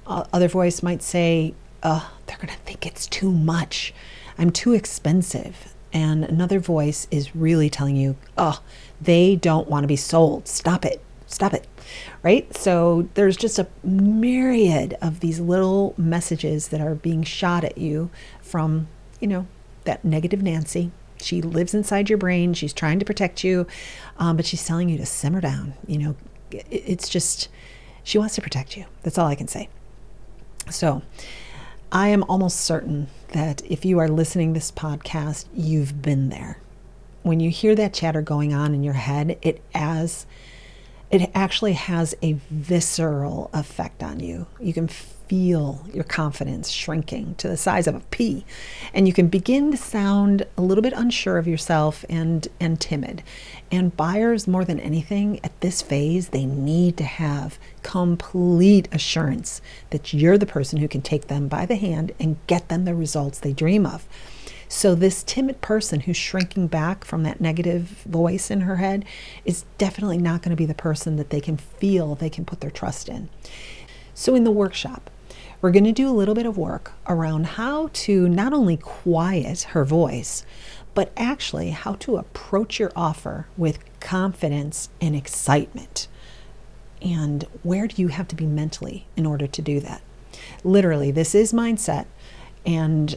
Uh, 0.06 0.26
other 0.32 0.48
voice 0.48 0.84
might 0.84 1.02
say, 1.02 1.56
uh, 1.82 2.10
They're 2.28 2.38
going 2.38 2.50
to 2.50 2.60
think 2.60 2.86
it's 2.86 3.08
too 3.08 3.32
much. 3.32 3.94
I'm 4.38 4.52
too 4.52 4.74
expensive. 4.74 5.74
And 5.92 6.26
another 6.26 6.60
voice 6.60 7.08
is 7.10 7.36
really 7.36 7.70
telling 7.70 7.96
you, 7.96 8.16
Oh, 8.38 8.62
they 9.02 9.36
don't 9.36 9.70
want 9.70 9.84
to 9.84 9.88
be 9.88 9.96
sold. 9.96 10.48
Stop 10.48 10.86
it. 10.86 11.02
Stop 11.28 11.54
it 11.54 11.68
right? 12.24 12.56
So 12.56 13.08
there's 13.14 13.38
just 13.38 13.60
a 13.60 13.68
myriad 13.84 14.98
of 15.02 15.20
these 15.20 15.40
little 15.40 15.94
messages 15.98 16.70
that 16.70 16.82
are 16.82 16.96
being 16.96 17.24
shot 17.24 17.64
at 17.64 17.78
you 17.78 18.10
from, 18.42 18.88
you 19.20 19.28
know, 19.28 19.48
that 19.84 20.04
negative 20.04 20.42
Nancy. 20.42 20.92
She 21.22 21.42
lives 21.42 21.74
inside 21.74 22.10
your 22.10 22.18
brain. 22.18 22.54
She's 22.54 22.74
trying 22.74 23.00
to 23.00 23.06
protect 23.06 23.44
you, 23.44 23.68
um, 24.18 24.36
but 24.36 24.46
she's 24.46 24.66
telling 24.66 24.90
you 24.90 24.98
to 24.98 25.06
simmer 25.06 25.42
down. 25.42 25.76
You 25.88 25.98
know, 26.00 26.16
it's 26.52 27.10
just, 27.10 27.48
she 28.04 28.18
wants 28.18 28.36
to 28.36 28.42
protect 28.42 28.76
you. 28.76 28.86
That's 29.04 29.18
all 29.18 29.28
I 29.28 29.36
can 29.36 29.48
say. 29.48 29.70
So, 30.70 31.04
I 31.92 32.08
am 32.08 32.24
almost 32.24 32.60
certain 32.60 33.08
that 33.30 33.62
if 33.70 33.86
you 33.86 34.00
are 34.00 34.08
listening 34.08 34.54
this 34.54 34.72
podcast, 34.72 35.46
you've 35.54 36.02
been 36.02 36.30
there. 36.30 36.58
When 37.22 37.40
you 37.40 37.50
hear 37.50 37.76
that 37.76 37.94
chatter 37.94 38.22
going 38.22 38.54
on 38.54 38.74
in 38.74 38.84
your 38.84 38.96
head, 38.96 39.38
it 39.42 39.62
as 39.74 40.26
it 41.12 41.30
actually 41.34 41.74
has 41.74 42.16
a 42.22 42.34
visceral 42.50 43.50
effect 43.54 44.04
on 44.04 44.20
you. 44.20 44.48
You 44.60 44.74
can 44.74 44.88
feel 44.88 45.86
your 45.92 46.04
confidence 46.04 46.70
shrinking 46.70 47.36
to 47.36 47.48
the 47.48 47.58
size 47.58 47.88
of 47.88 47.96
a 47.96 48.00
pea, 48.12 48.46
and 48.94 49.08
you 49.08 49.14
can 49.14 49.28
begin 49.28 49.72
to 49.72 49.78
sound 49.78 50.46
a 50.58 50.62
little 50.62 50.82
bit 50.82 50.94
unsure 50.94 51.38
of 51.38 51.48
yourself 51.48 52.06
and 52.10 52.48
and 52.60 52.80
timid. 52.80 53.24
And 53.72 53.96
buyers 53.96 54.48
more 54.48 54.66
than 54.66 54.80
anything 54.80 55.40
at 55.44 55.60
this 55.62 55.82
phase, 55.82 56.30
they 56.30 56.46
need 56.46 56.98
to 56.98 57.04
have 57.04 57.58
complete 57.82 58.88
assurance 58.92 59.62
that 59.90 60.14
you're 60.14 60.38
the 60.38 60.46
person 60.46 60.80
who 60.80 60.88
can 60.88 61.02
take 61.02 61.28
them 61.28 61.48
by 61.48 61.66
the 61.66 61.76
hand 61.76 62.12
and 62.20 62.38
get 62.48 62.70
them 62.70 62.86
the 62.86 62.96
results 62.96 63.40
they 63.40 63.54
dream 63.54 63.86
of. 63.86 64.08
So, 64.68 64.96
this 64.96 65.24
timid 65.24 65.62
person 65.62 66.02
who's 66.02 66.18
shrinking 66.18 66.68
back 66.68 67.06
from 67.06 67.24
that 67.24 67.40
negative 67.40 67.84
voice 68.06 68.50
in 68.50 68.62
her 68.62 68.78
head 68.78 69.06
is 69.46 69.66
definitely 69.78 70.18
not 70.18 70.42
going 70.42 70.50
to 70.50 70.56
be 70.56 70.66
the 70.66 70.74
person 70.74 71.18
that 71.18 71.30
they 71.30 71.40
can 71.40 71.58
feel 71.58 72.16
they 72.16 72.30
can 72.30 72.46
put 72.46 72.62
their 72.62 72.72
trust 72.72 73.08
in. 73.08 73.30
So, 74.14 74.34
in 74.34 74.44
the 74.44 74.52
workshop, 74.52 75.10
we're 75.62 75.72
going 75.72 75.86
to 75.86 75.92
do 75.92 76.10
a 76.10 76.12
little 76.12 76.36
bit 76.36 76.46
of 76.46 76.58
work 76.58 76.94
around 77.08 77.46
how 77.46 77.90
to 77.94 78.28
not 78.28 78.54
only 78.54 78.78
quiet 78.78 79.64
her 79.64 79.86
voice, 79.86 80.46
but 80.94 81.12
actually 81.18 81.72
how 81.72 81.94
to 81.96 82.18
approach 82.18 82.80
your 82.80 82.92
offer 82.96 83.48
with 83.58 83.80
confidence 84.00 84.90
and 85.02 85.16
excitement. 85.16 86.08
And 87.02 87.44
where 87.64 87.88
do 87.88 88.02
you 88.02 88.08
have 88.08 88.28
to 88.30 88.36
be 88.36 88.46
mentally 88.46 89.06
in 89.16 89.26
order 89.26 89.46
to 89.46 89.62
do 89.62 89.80
that? 89.82 90.02
Literally, 90.64 91.12
this 91.12 91.36
is 91.36 91.54
mindset. 91.54 92.06
And 92.66 93.16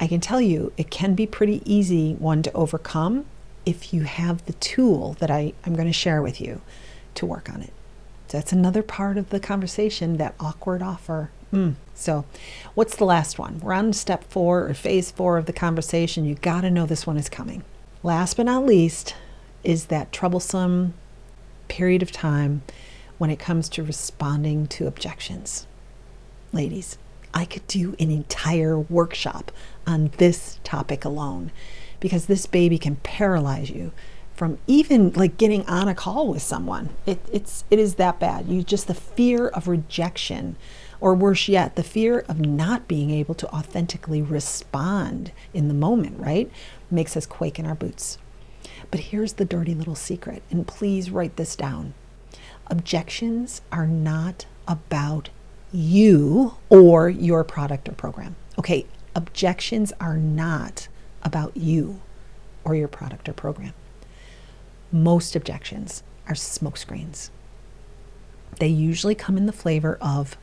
I 0.00 0.06
can 0.06 0.20
tell 0.20 0.40
you 0.40 0.72
it 0.78 0.90
can 0.90 1.14
be 1.14 1.26
pretty 1.26 1.62
easy 1.70 2.14
one 2.14 2.42
to 2.42 2.52
overcome 2.54 3.26
if 3.66 3.92
you 3.92 4.04
have 4.04 4.44
the 4.46 4.54
tool 4.54 5.14
that 5.20 5.30
I, 5.30 5.52
I'm 5.64 5.74
going 5.74 5.86
to 5.86 5.92
share 5.92 6.22
with 6.22 6.40
you 6.40 6.62
to 7.16 7.26
work 7.26 7.50
on 7.52 7.60
it. 7.60 7.72
So 8.28 8.38
that's 8.38 8.52
another 8.52 8.82
part 8.82 9.18
of 9.18 9.28
the 9.28 9.38
conversation, 9.38 10.16
that 10.16 10.34
awkward 10.40 10.82
offer. 10.82 11.30
Mm. 11.52 11.74
So, 11.94 12.24
what's 12.74 12.96
the 12.96 13.04
last 13.04 13.38
one? 13.38 13.60
We're 13.60 13.74
on 13.74 13.92
step 13.92 14.24
four 14.24 14.66
or 14.66 14.72
phase 14.72 15.10
four 15.10 15.36
of 15.36 15.46
the 15.46 15.52
conversation. 15.52 16.24
You 16.24 16.36
got 16.36 16.62
to 16.62 16.70
know 16.70 16.86
this 16.86 17.06
one 17.06 17.18
is 17.18 17.28
coming. 17.28 17.62
Last 18.02 18.36
but 18.36 18.46
not 18.46 18.64
least 18.64 19.14
is 19.64 19.86
that 19.86 20.12
troublesome 20.12 20.94
period 21.68 22.02
of 22.02 22.12
time 22.12 22.62
when 23.18 23.30
it 23.30 23.38
comes 23.38 23.68
to 23.70 23.82
responding 23.82 24.66
to 24.68 24.86
objections. 24.86 25.66
Ladies, 26.52 26.96
I 27.32 27.44
could 27.44 27.66
do 27.66 27.94
an 27.98 28.10
entire 28.10 28.78
workshop 28.78 29.52
on 29.86 30.10
this 30.18 30.58
topic 30.64 31.04
alone 31.04 31.52
because 32.00 32.26
this 32.26 32.46
baby 32.46 32.78
can 32.78 32.96
paralyze 32.96 33.70
you 33.70 33.92
from 34.34 34.58
even 34.66 35.12
like 35.12 35.36
getting 35.36 35.66
on 35.66 35.86
a 35.86 35.94
call 35.94 36.28
with 36.28 36.40
someone. 36.40 36.88
It, 37.04 37.20
it's 37.30 37.64
it 37.70 37.78
is 37.78 37.96
that 37.96 38.18
bad. 38.18 38.48
You 38.48 38.62
just 38.62 38.86
the 38.86 38.94
fear 38.94 39.48
of 39.48 39.68
rejection, 39.68 40.56
or 40.98 41.14
worse 41.14 41.46
yet, 41.46 41.76
the 41.76 41.82
fear 41.82 42.20
of 42.20 42.40
not 42.40 42.88
being 42.88 43.10
able 43.10 43.34
to 43.34 43.54
authentically 43.54 44.22
respond 44.22 45.32
in 45.52 45.68
the 45.68 45.74
moment, 45.74 46.18
right? 46.18 46.50
Makes 46.90 47.18
us 47.18 47.26
quake 47.26 47.58
in 47.58 47.66
our 47.66 47.74
boots. 47.74 48.16
But 48.90 49.00
here's 49.00 49.34
the 49.34 49.44
dirty 49.44 49.74
little 49.74 49.94
secret, 49.94 50.42
and 50.50 50.66
please 50.66 51.10
write 51.10 51.36
this 51.36 51.54
down. 51.54 51.92
Objections 52.68 53.60
are 53.70 53.86
not 53.86 54.46
about 54.66 55.28
you 55.72 56.54
or 56.68 57.08
your 57.08 57.44
product 57.44 57.88
or 57.88 57.92
program. 57.92 58.36
Okay, 58.58 58.86
objections 59.14 59.92
are 60.00 60.16
not 60.16 60.88
about 61.22 61.56
you 61.56 62.00
or 62.64 62.74
your 62.74 62.88
product 62.88 63.28
or 63.28 63.32
program. 63.32 63.74
Most 64.92 65.36
objections 65.36 66.02
are 66.28 66.34
smokescreens. 66.34 67.30
They 68.58 68.68
usually 68.68 69.14
come 69.14 69.36
in 69.36 69.46
the 69.46 69.52
flavor 69.52 69.96
of 70.00 70.36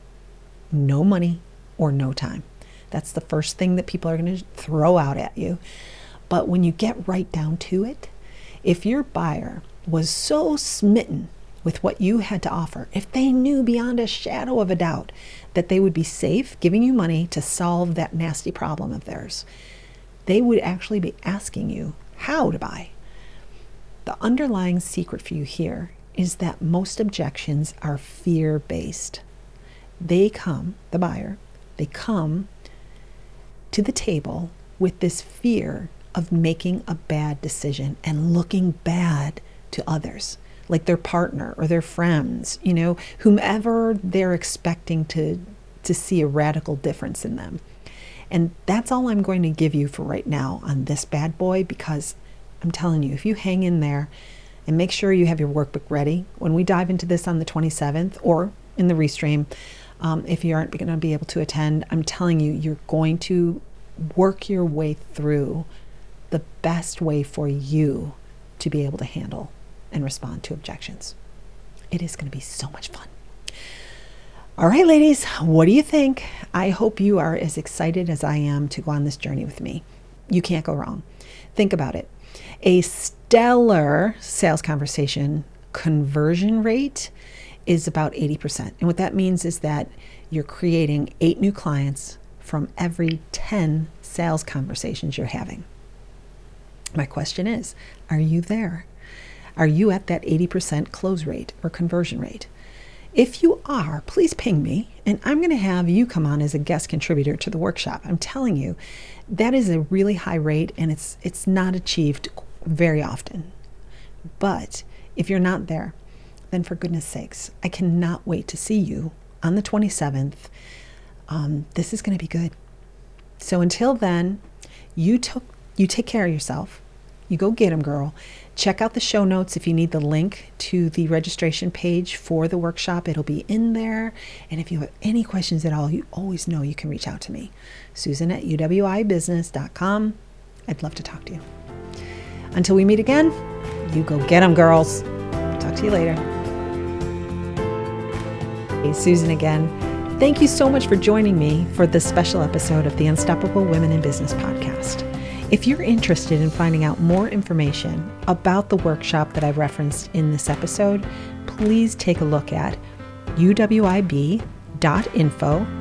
no 0.72 1.04
money 1.04 1.40
or 1.76 1.92
no 1.92 2.12
time. 2.12 2.42
That's 2.90 3.12
the 3.12 3.20
first 3.20 3.58
thing 3.58 3.76
that 3.76 3.86
people 3.86 4.10
are 4.10 4.16
going 4.16 4.38
to 4.38 4.44
throw 4.56 4.98
out 4.98 5.16
at 5.18 5.36
you. 5.36 5.58
But 6.28 6.48
when 6.48 6.64
you 6.64 6.72
get 6.72 7.06
right 7.06 7.30
down 7.30 7.58
to 7.58 7.84
it, 7.84 8.08
if 8.62 8.86
your 8.86 9.02
buyer 9.02 9.62
was 9.86 10.10
so 10.10 10.56
smitten 10.56 11.28
with 11.68 11.82
what 11.82 12.00
you 12.00 12.20
had 12.20 12.40
to 12.40 12.48
offer, 12.48 12.88
if 12.94 13.12
they 13.12 13.30
knew 13.30 13.62
beyond 13.62 14.00
a 14.00 14.06
shadow 14.06 14.58
of 14.58 14.70
a 14.70 14.74
doubt 14.74 15.12
that 15.52 15.68
they 15.68 15.78
would 15.78 15.92
be 15.92 16.02
safe 16.02 16.58
giving 16.60 16.82
you 16.82 16.94
money 16.94 17.26
to 17.26 17.42
solve 17.42 17.94
that 17.94 18.14
nasty 18.14 18.50
problem 18.50 18.90
of 18.90 19.04
theirs, 19.04 19.44
they 20.24 20.40
would 20.40 20.60
actually 20.60 20.98
be 20.98 21.14
asking 21.24 21.68
you 21.68 21.92
how 22.16 22.50
to 22.50 22.58
buy. 22.58 22.88
The 24.06 24.16
underlying 24.22 24.80
secret 24.80 25.20
for 25.20 25.34
you 25.34 25.44
here 25.44 25.90
is 26.14 26.36
that 26.36 26.62
most 26.62 27.00
objections 27.00 27.74
are 27.82 27.98
fear 27.98 28.60
based. 28.60 29.20
They 30.00 30.30
come, 30.30 30.74
the 30.90 30.98
buyer, 30.98 31.36
they 31.76 31.84
come 31.84 32.48
to 33.72 33.82
the 33.82 33.92
table 33.92 34.48
with 34.78 35.00
this 35.00 35.20
fear 35.20 35.90
of 36.14 36.32
making 36.32 36.82
a 36.88 36.94
bad 36.94 37.42
decision 37.42 37.98
and 38.02 38.32
looking 38.32 38.70
bad 38.84 39.42
to 39.72 39.84
others 39.86 40.38
like 40.68 40.84
their 40.84 40.96
partner 40.96 41.54
or 41.56 41.66
their 41.66 41.82
friends, 41.82 42.58
you 42.62 42.74
know, 42.74 42.96
whomever 43.18 43.98
they're 44.02 44.34
expecting 44.34 45.04
to 45.06 45.40
to 45.84 45.94
see 45.94 46.20
a 46.20 46.26
radical 46.26 46.76
difference 46.76 47.24
in 47.24 47.36
them. 47.36 47.60
And 48.30 48.50
that's 48.66 48.92
all 48.92 49.08
I'm 49.08 49.22
going 49.22 49.42
to 49.42 49.50
give 49.50 49.74
you 49.74 49.88
for 49.88 50.02
right 50.02 50.26
now 50.26 50.60
on 50.62 50.84
this 50.84 51.04
bad 51.04 51.38
boy 51.38 51.64
because 51.64 52.14
I'm 52.62 52.70
telling 52.70 53.02
you, 53.02 53.14
if 53.14 53.24
you 53.24 53.34
hang 53.34 53.62
in 53.62 53.80
there 53.80 54.10
and 54.66 54.76
make 54.76 54.90
sure 54.90 55.12
you 55.12 55.26
have 55.26 55.40
your 55.40 55.48
workbook 55.48 55.88
ready 55.88 56.26
when 56.38 56.52
we 56.52 56.62
dive 56.62 56.90
into 56.90 57.06
this 57.06 57.26
on 57.26 57.38
the 57.38 57.44
27th 57.44 58.18
or 58.22 58.52
in 58.76 58.88
the 58.88 58.94
restream, 58.94 59.46
um, 60.00 60.24
if 60.26 60.44
you 60.44 60.54
aren't 60.54 60.76
going 60.76 60.88
to 60.88 60.96
be 60.96 61.12
able 61.12 61.26
to 61.26 61.40
attend, 61.40 61.84
I'm 61.90 62.02
telling 62.02 62.38
you, 62.38 62.52
you're 62.52 62.78
going 62.86 63.18
to 63.18 63.60
work 64.14 64.48
your 64.48 64.64
way 64.64 64.94
through 65.14 65.64
the 66.30 66.42
best 66.60 67.00
way 67.00 67.22
for 67.22 67.48
you 67.48 68.12
to 68.58 68.68
be 68.68 68.84
able 68.84 68.98
to 68.98 69.04
handle 69.04 69.50
and 69.92 70.04
respond 70.04 70.42
to 70.44 70.54
objections. 70.54 71.14
It 71.90 72.02
is 72.02 72.16
going 72.16 72.30
to 72.30 72.36
be 72.36 72.40
so 72.40 72.68
much 72.70 72.88
fun. 72.88 73.08
All 74.56 74.68
right, 74.68 74.86
ladies, 74.86 75.24
what 75.40 75.66
do 75.66 75.72
you 75.72 75.82
think? 75.82 76.24
I 76.52 76.70
hope 76.70 77.00
you 77.00 77.18
are 77.18 77.36
as 77.36 77.56
excited 77.56 78.10
as 78.10 78.24
I 78.24 78.36
am 78.36 78.68
to 78.68 78.82
go 78.82 78.90
on 78.90 79.04
this 79.04 79.16
journey 79.16 79.44
with 79.44 79.60
me. 79.60 79.84
You 80.28 80.42
can't 80.42 80.64
go 80.64 80.74
wrong. 80.74 81.04
Think 81.54 81.72
about 81.72 81.94
it. 81.94 82.08
A 82.62 82.80
stellar 82.80 84.16
sales 84.18 84.60
conversation 84.60 85.44
conversion 85.72 86.62
rate 86.62 87.10
is 87.66 87.86
about 87.86 88.12
80%. 88.14 88.72
And 88.80 88.88
what 88.88 88.96
that 88.96 89.14
means 89.14 89.44
is 89.44 89.60
that 89.60 89.88
you're 90.30 90.42
creating 90.42 91.14
eight 91.20 91.40
new 91.40 91.52
clients 91.52 92.18
from 92.40 92.68
every 92.76 93.20
10 93.30 93.88
sales 94.02 94.42
conversations 94.42 95.16
you're 95.16 95.28
having. 95.28 95.62
My 96.96 97.06
question 97.06 97.46
is 97.46 97.74
Are 98.10 98.18
you 98.18 98.40
there? 98.40 98.86
Are 99.58 99.66
you 99.66 99.90
at 99.90 100.06
that 100.06 100.22
80% 100.22 100.92
close 100.92 101.24
rate 101.24 101.52
or 101.62 101.68
conversion 101.68 102.20
rate? 102.20 102.46
If 103.12 103.42
you 103.42 103.60
are, 103.64 104.02
please 104.06 104.32
ping 104.32 104.62
me, 104.62 104.88
and 105.04 105.18
I'm 105.24 105.38
going 105.38 105.50
to 105.50 105.56
have 105.56 105.88
you 105.88 106.06
come 106.06 106.24
on 106.24 106.40
as 106.40 106.54
a 106.54 106.58
guest 106.58 106.88
contributor 106.88 107.34
to 107.36 107.50
the 107.50 107.58
workshop. 107.58 108.02
I'm 108.04 108.18
telling 108.18 108.56
you, 108.56 108.76
that 109.28 109.54
is 109.54 109.68
a 109.68 109.80
really 109.80 110.14
high 110.14 110.36
rate, 110.36 110.72
and 110.78 110.92
it's 110.92 111.18
it's 111.22 111.46
not 111.46 111.74
achieved 111.74 112.28
very 112.64 113.02
often. 113.02 113.50
But 114.38 114.84
if 115.16 115.28
you're 115.28 115.40
not 115.40 115.66
there, 115.66 115.94
then 116.50 116.62
for 116.62 116.76
goodness 116.76 117.04
sakes, 117.04 117.50
I 117.64 117.68
cannot 117.68 118.24
wait 118.24 118.46
to 118.48 118.56
see 118.56 118.78
you 118.78 119.10
on 119.42 119.56
the 119.56 119.62
27th. 119.62 120.48
Um, 121.28 121.66
this 121.74 121.92
is 121.92 122.02
going 122.02 122.16
to 122.16 122.22
be 122.22 122.28
good. 122.28 122.52
So 123.38 123.60
until 123.60 123.94
then, 123.94 124.40
you 124.94 125.18
took 125.18 125.42
you 125.76 125.88
take 125.88 126.06
care 126.06 126.26
of 126.26 126.32
yourself. 126.32 126.80
You 127.28 127.36
go 127.36 127.50
get 127.50 127.70
them, 127.70 127.82
girl. 127.82 128.14
Check 128.58 128.82
out 128.82 128.94
the 128.94 129.00
show 129.00 129.24
notes 129.24 129.56
if 129.56 129.68
you 129.68 129.72
need 129.72 129.92
the 129.92 130.00
link 130.00 130.50
to 130.58 130.90
the 130.90 131.06
registration 131.06 131.70
page 131.70 132.16
for 132.16 132.48
the 132.48 132.58
workshop. 132.58 133.06
It'll 133.06 133.22
be 133.22 133.44
in 133.46 133.72
there. 133.72 134.12
And 134.50 134.60
if 134.60 134.72
you 134.72 134.80
have 134.80 134.90
any 135.00 135.22
questions 135.22 135.64
at 135.64 135.72
all, 135.72 135.88
you 135.88 136.04
always 136.10 136.48
know 136.48 136.62
you 136.62 136.74
can 136.74 136.90
reach 136.90 137.06
out 137.06 137.20
to 137.20 137.32
me. 137.32 137.52
Susan 137.94 138.32
at 138.32 138.42
uwibusiness.com. 138.42 140.14
I'd 140.66 140.82
love 140.82 140.96
to 140.96 141.04
talk 141.04 141.24
to 141.26 141.34
you. 141.34 141.40
Until 142.50 142.74
we 142.74 142.84
meet 142.84 142.98
again, 142.98 143.26
you 143.94 144.02
go 144.02 144.18
get 144.26 144.40
them, 144.40 144.54
girls. 144.54 145.02
Talk 145.60 145.76
to 145.76 145.84
you 145.84 145.92
later. 145.92 146.14
Hey, 148.82 148.92
Susan 148.92 149.30
again. 149.30 149.68
Thank 150.18 150.40
you 150.40 150.48
so 150.48 150.68
much 150.68 150.88
for 150.88 150.96
joining 150.96 151.38
me 151.38 151.64
for 151.74 151.86
this 151.86 152.04
special 152.04 152.42
episode 152.42 152.86
of 152.86 152.96
the 152.96 153.06
Unstoppable 153.06 153.64
Women 153.64 153.92
in 153.92 154.00
Business 154.00 154.32
podcast. 154.34 155.04
If 155.50 155.66
you're 155.66 155.82
interested 155.82 156.42
in 156.42 156.50
finding 156.50 156.84
out 156.84 157.00
more 157.00 157.26
information 157.26 158.12
about 158.26 158.68
the 158.68 158.76
workshop 158.76 159.32
that 159.32 159.44
I 159.44 159.52
referenced 159.52 160.10
in 160.12 160.30
this 160.30 160.50
episode, 160.50 161.06
please 161.46 161.94
take 161.94 162.20
a 162.20 162.24
look 162.24 162.52
at 162.52 162.76
uwib.info 163.36 164.42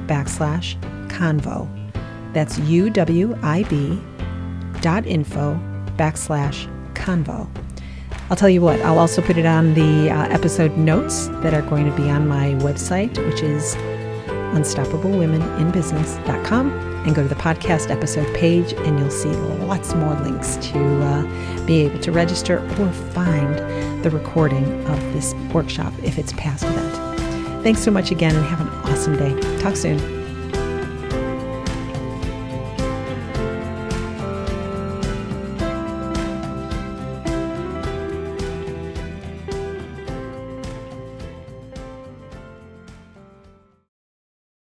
backslash 0.07 1.09
convo. 1.09 1.67
That's 2.33 2.59
uwib.info 2.59 3.99
backslash 5.97 6.93
convo. 6.93 7.49
I'll 8.29 8.37
tell 8.37 8.49
you 8.49 8.61
what, 8.61 8.79
I'll 8.81 8.99
also 8.99 9.21
put 9.21 9.37
it 9.37 9.45
on 9.45 9.73
the 9.73 10.09
uh, 10.09 10.29
episode 10.29 10.77
notes 10.77 11.27
that 11.41 11.53
are 11.53 11.61
going 11.63 11.89
to 11.89 11.95
be 11.97 12.09
on 12.09 12.25
my 12.25 12.53
website, 12.59 13.17
which 13.29 13.41
is 13.41 13.75
unstoppablewomeninbusiness.com 14.53 16.86
and 17.07 17.15
go 17.15 17.23
to 17.23 17.29
the 17.29 17.35
podcast 17.35 17.89
episode 17.89 18.31
page, 18.35 18.73
and 18.73 18.99
you'll 18.99 19.09
see 19.09 19.29
lots 19.29 19.95
more 19.95 20.13
links 20.15 20.57
to 20.57 20.79
uh, 21.03 21.65
be 21.65 21.81
able 21.81 21.99
to 21.99 22.11
register 22.11 22.59
or 22.79 22.91
find 22.91 24.03
the 24.03 24.09
recording 24.11 24.65
of 24.87 25.13
this 25.13 25.33
workshop 25.53 25.93
if 26.03 26.19
it's 26.19 26.33
past 26.33 26.63
event. 26.65 27.63
Thanks 27.63 27.81
so 27.81 27.89
much 27.89 28.11
again, 28.11 28.35
and 28.35 28.45
have 28.45 28.61
an 28.61 28.67
awesome 28.91 29.17
day. 29.17 29.33
Talk 29.59 29.75
soon. 29.75 30.16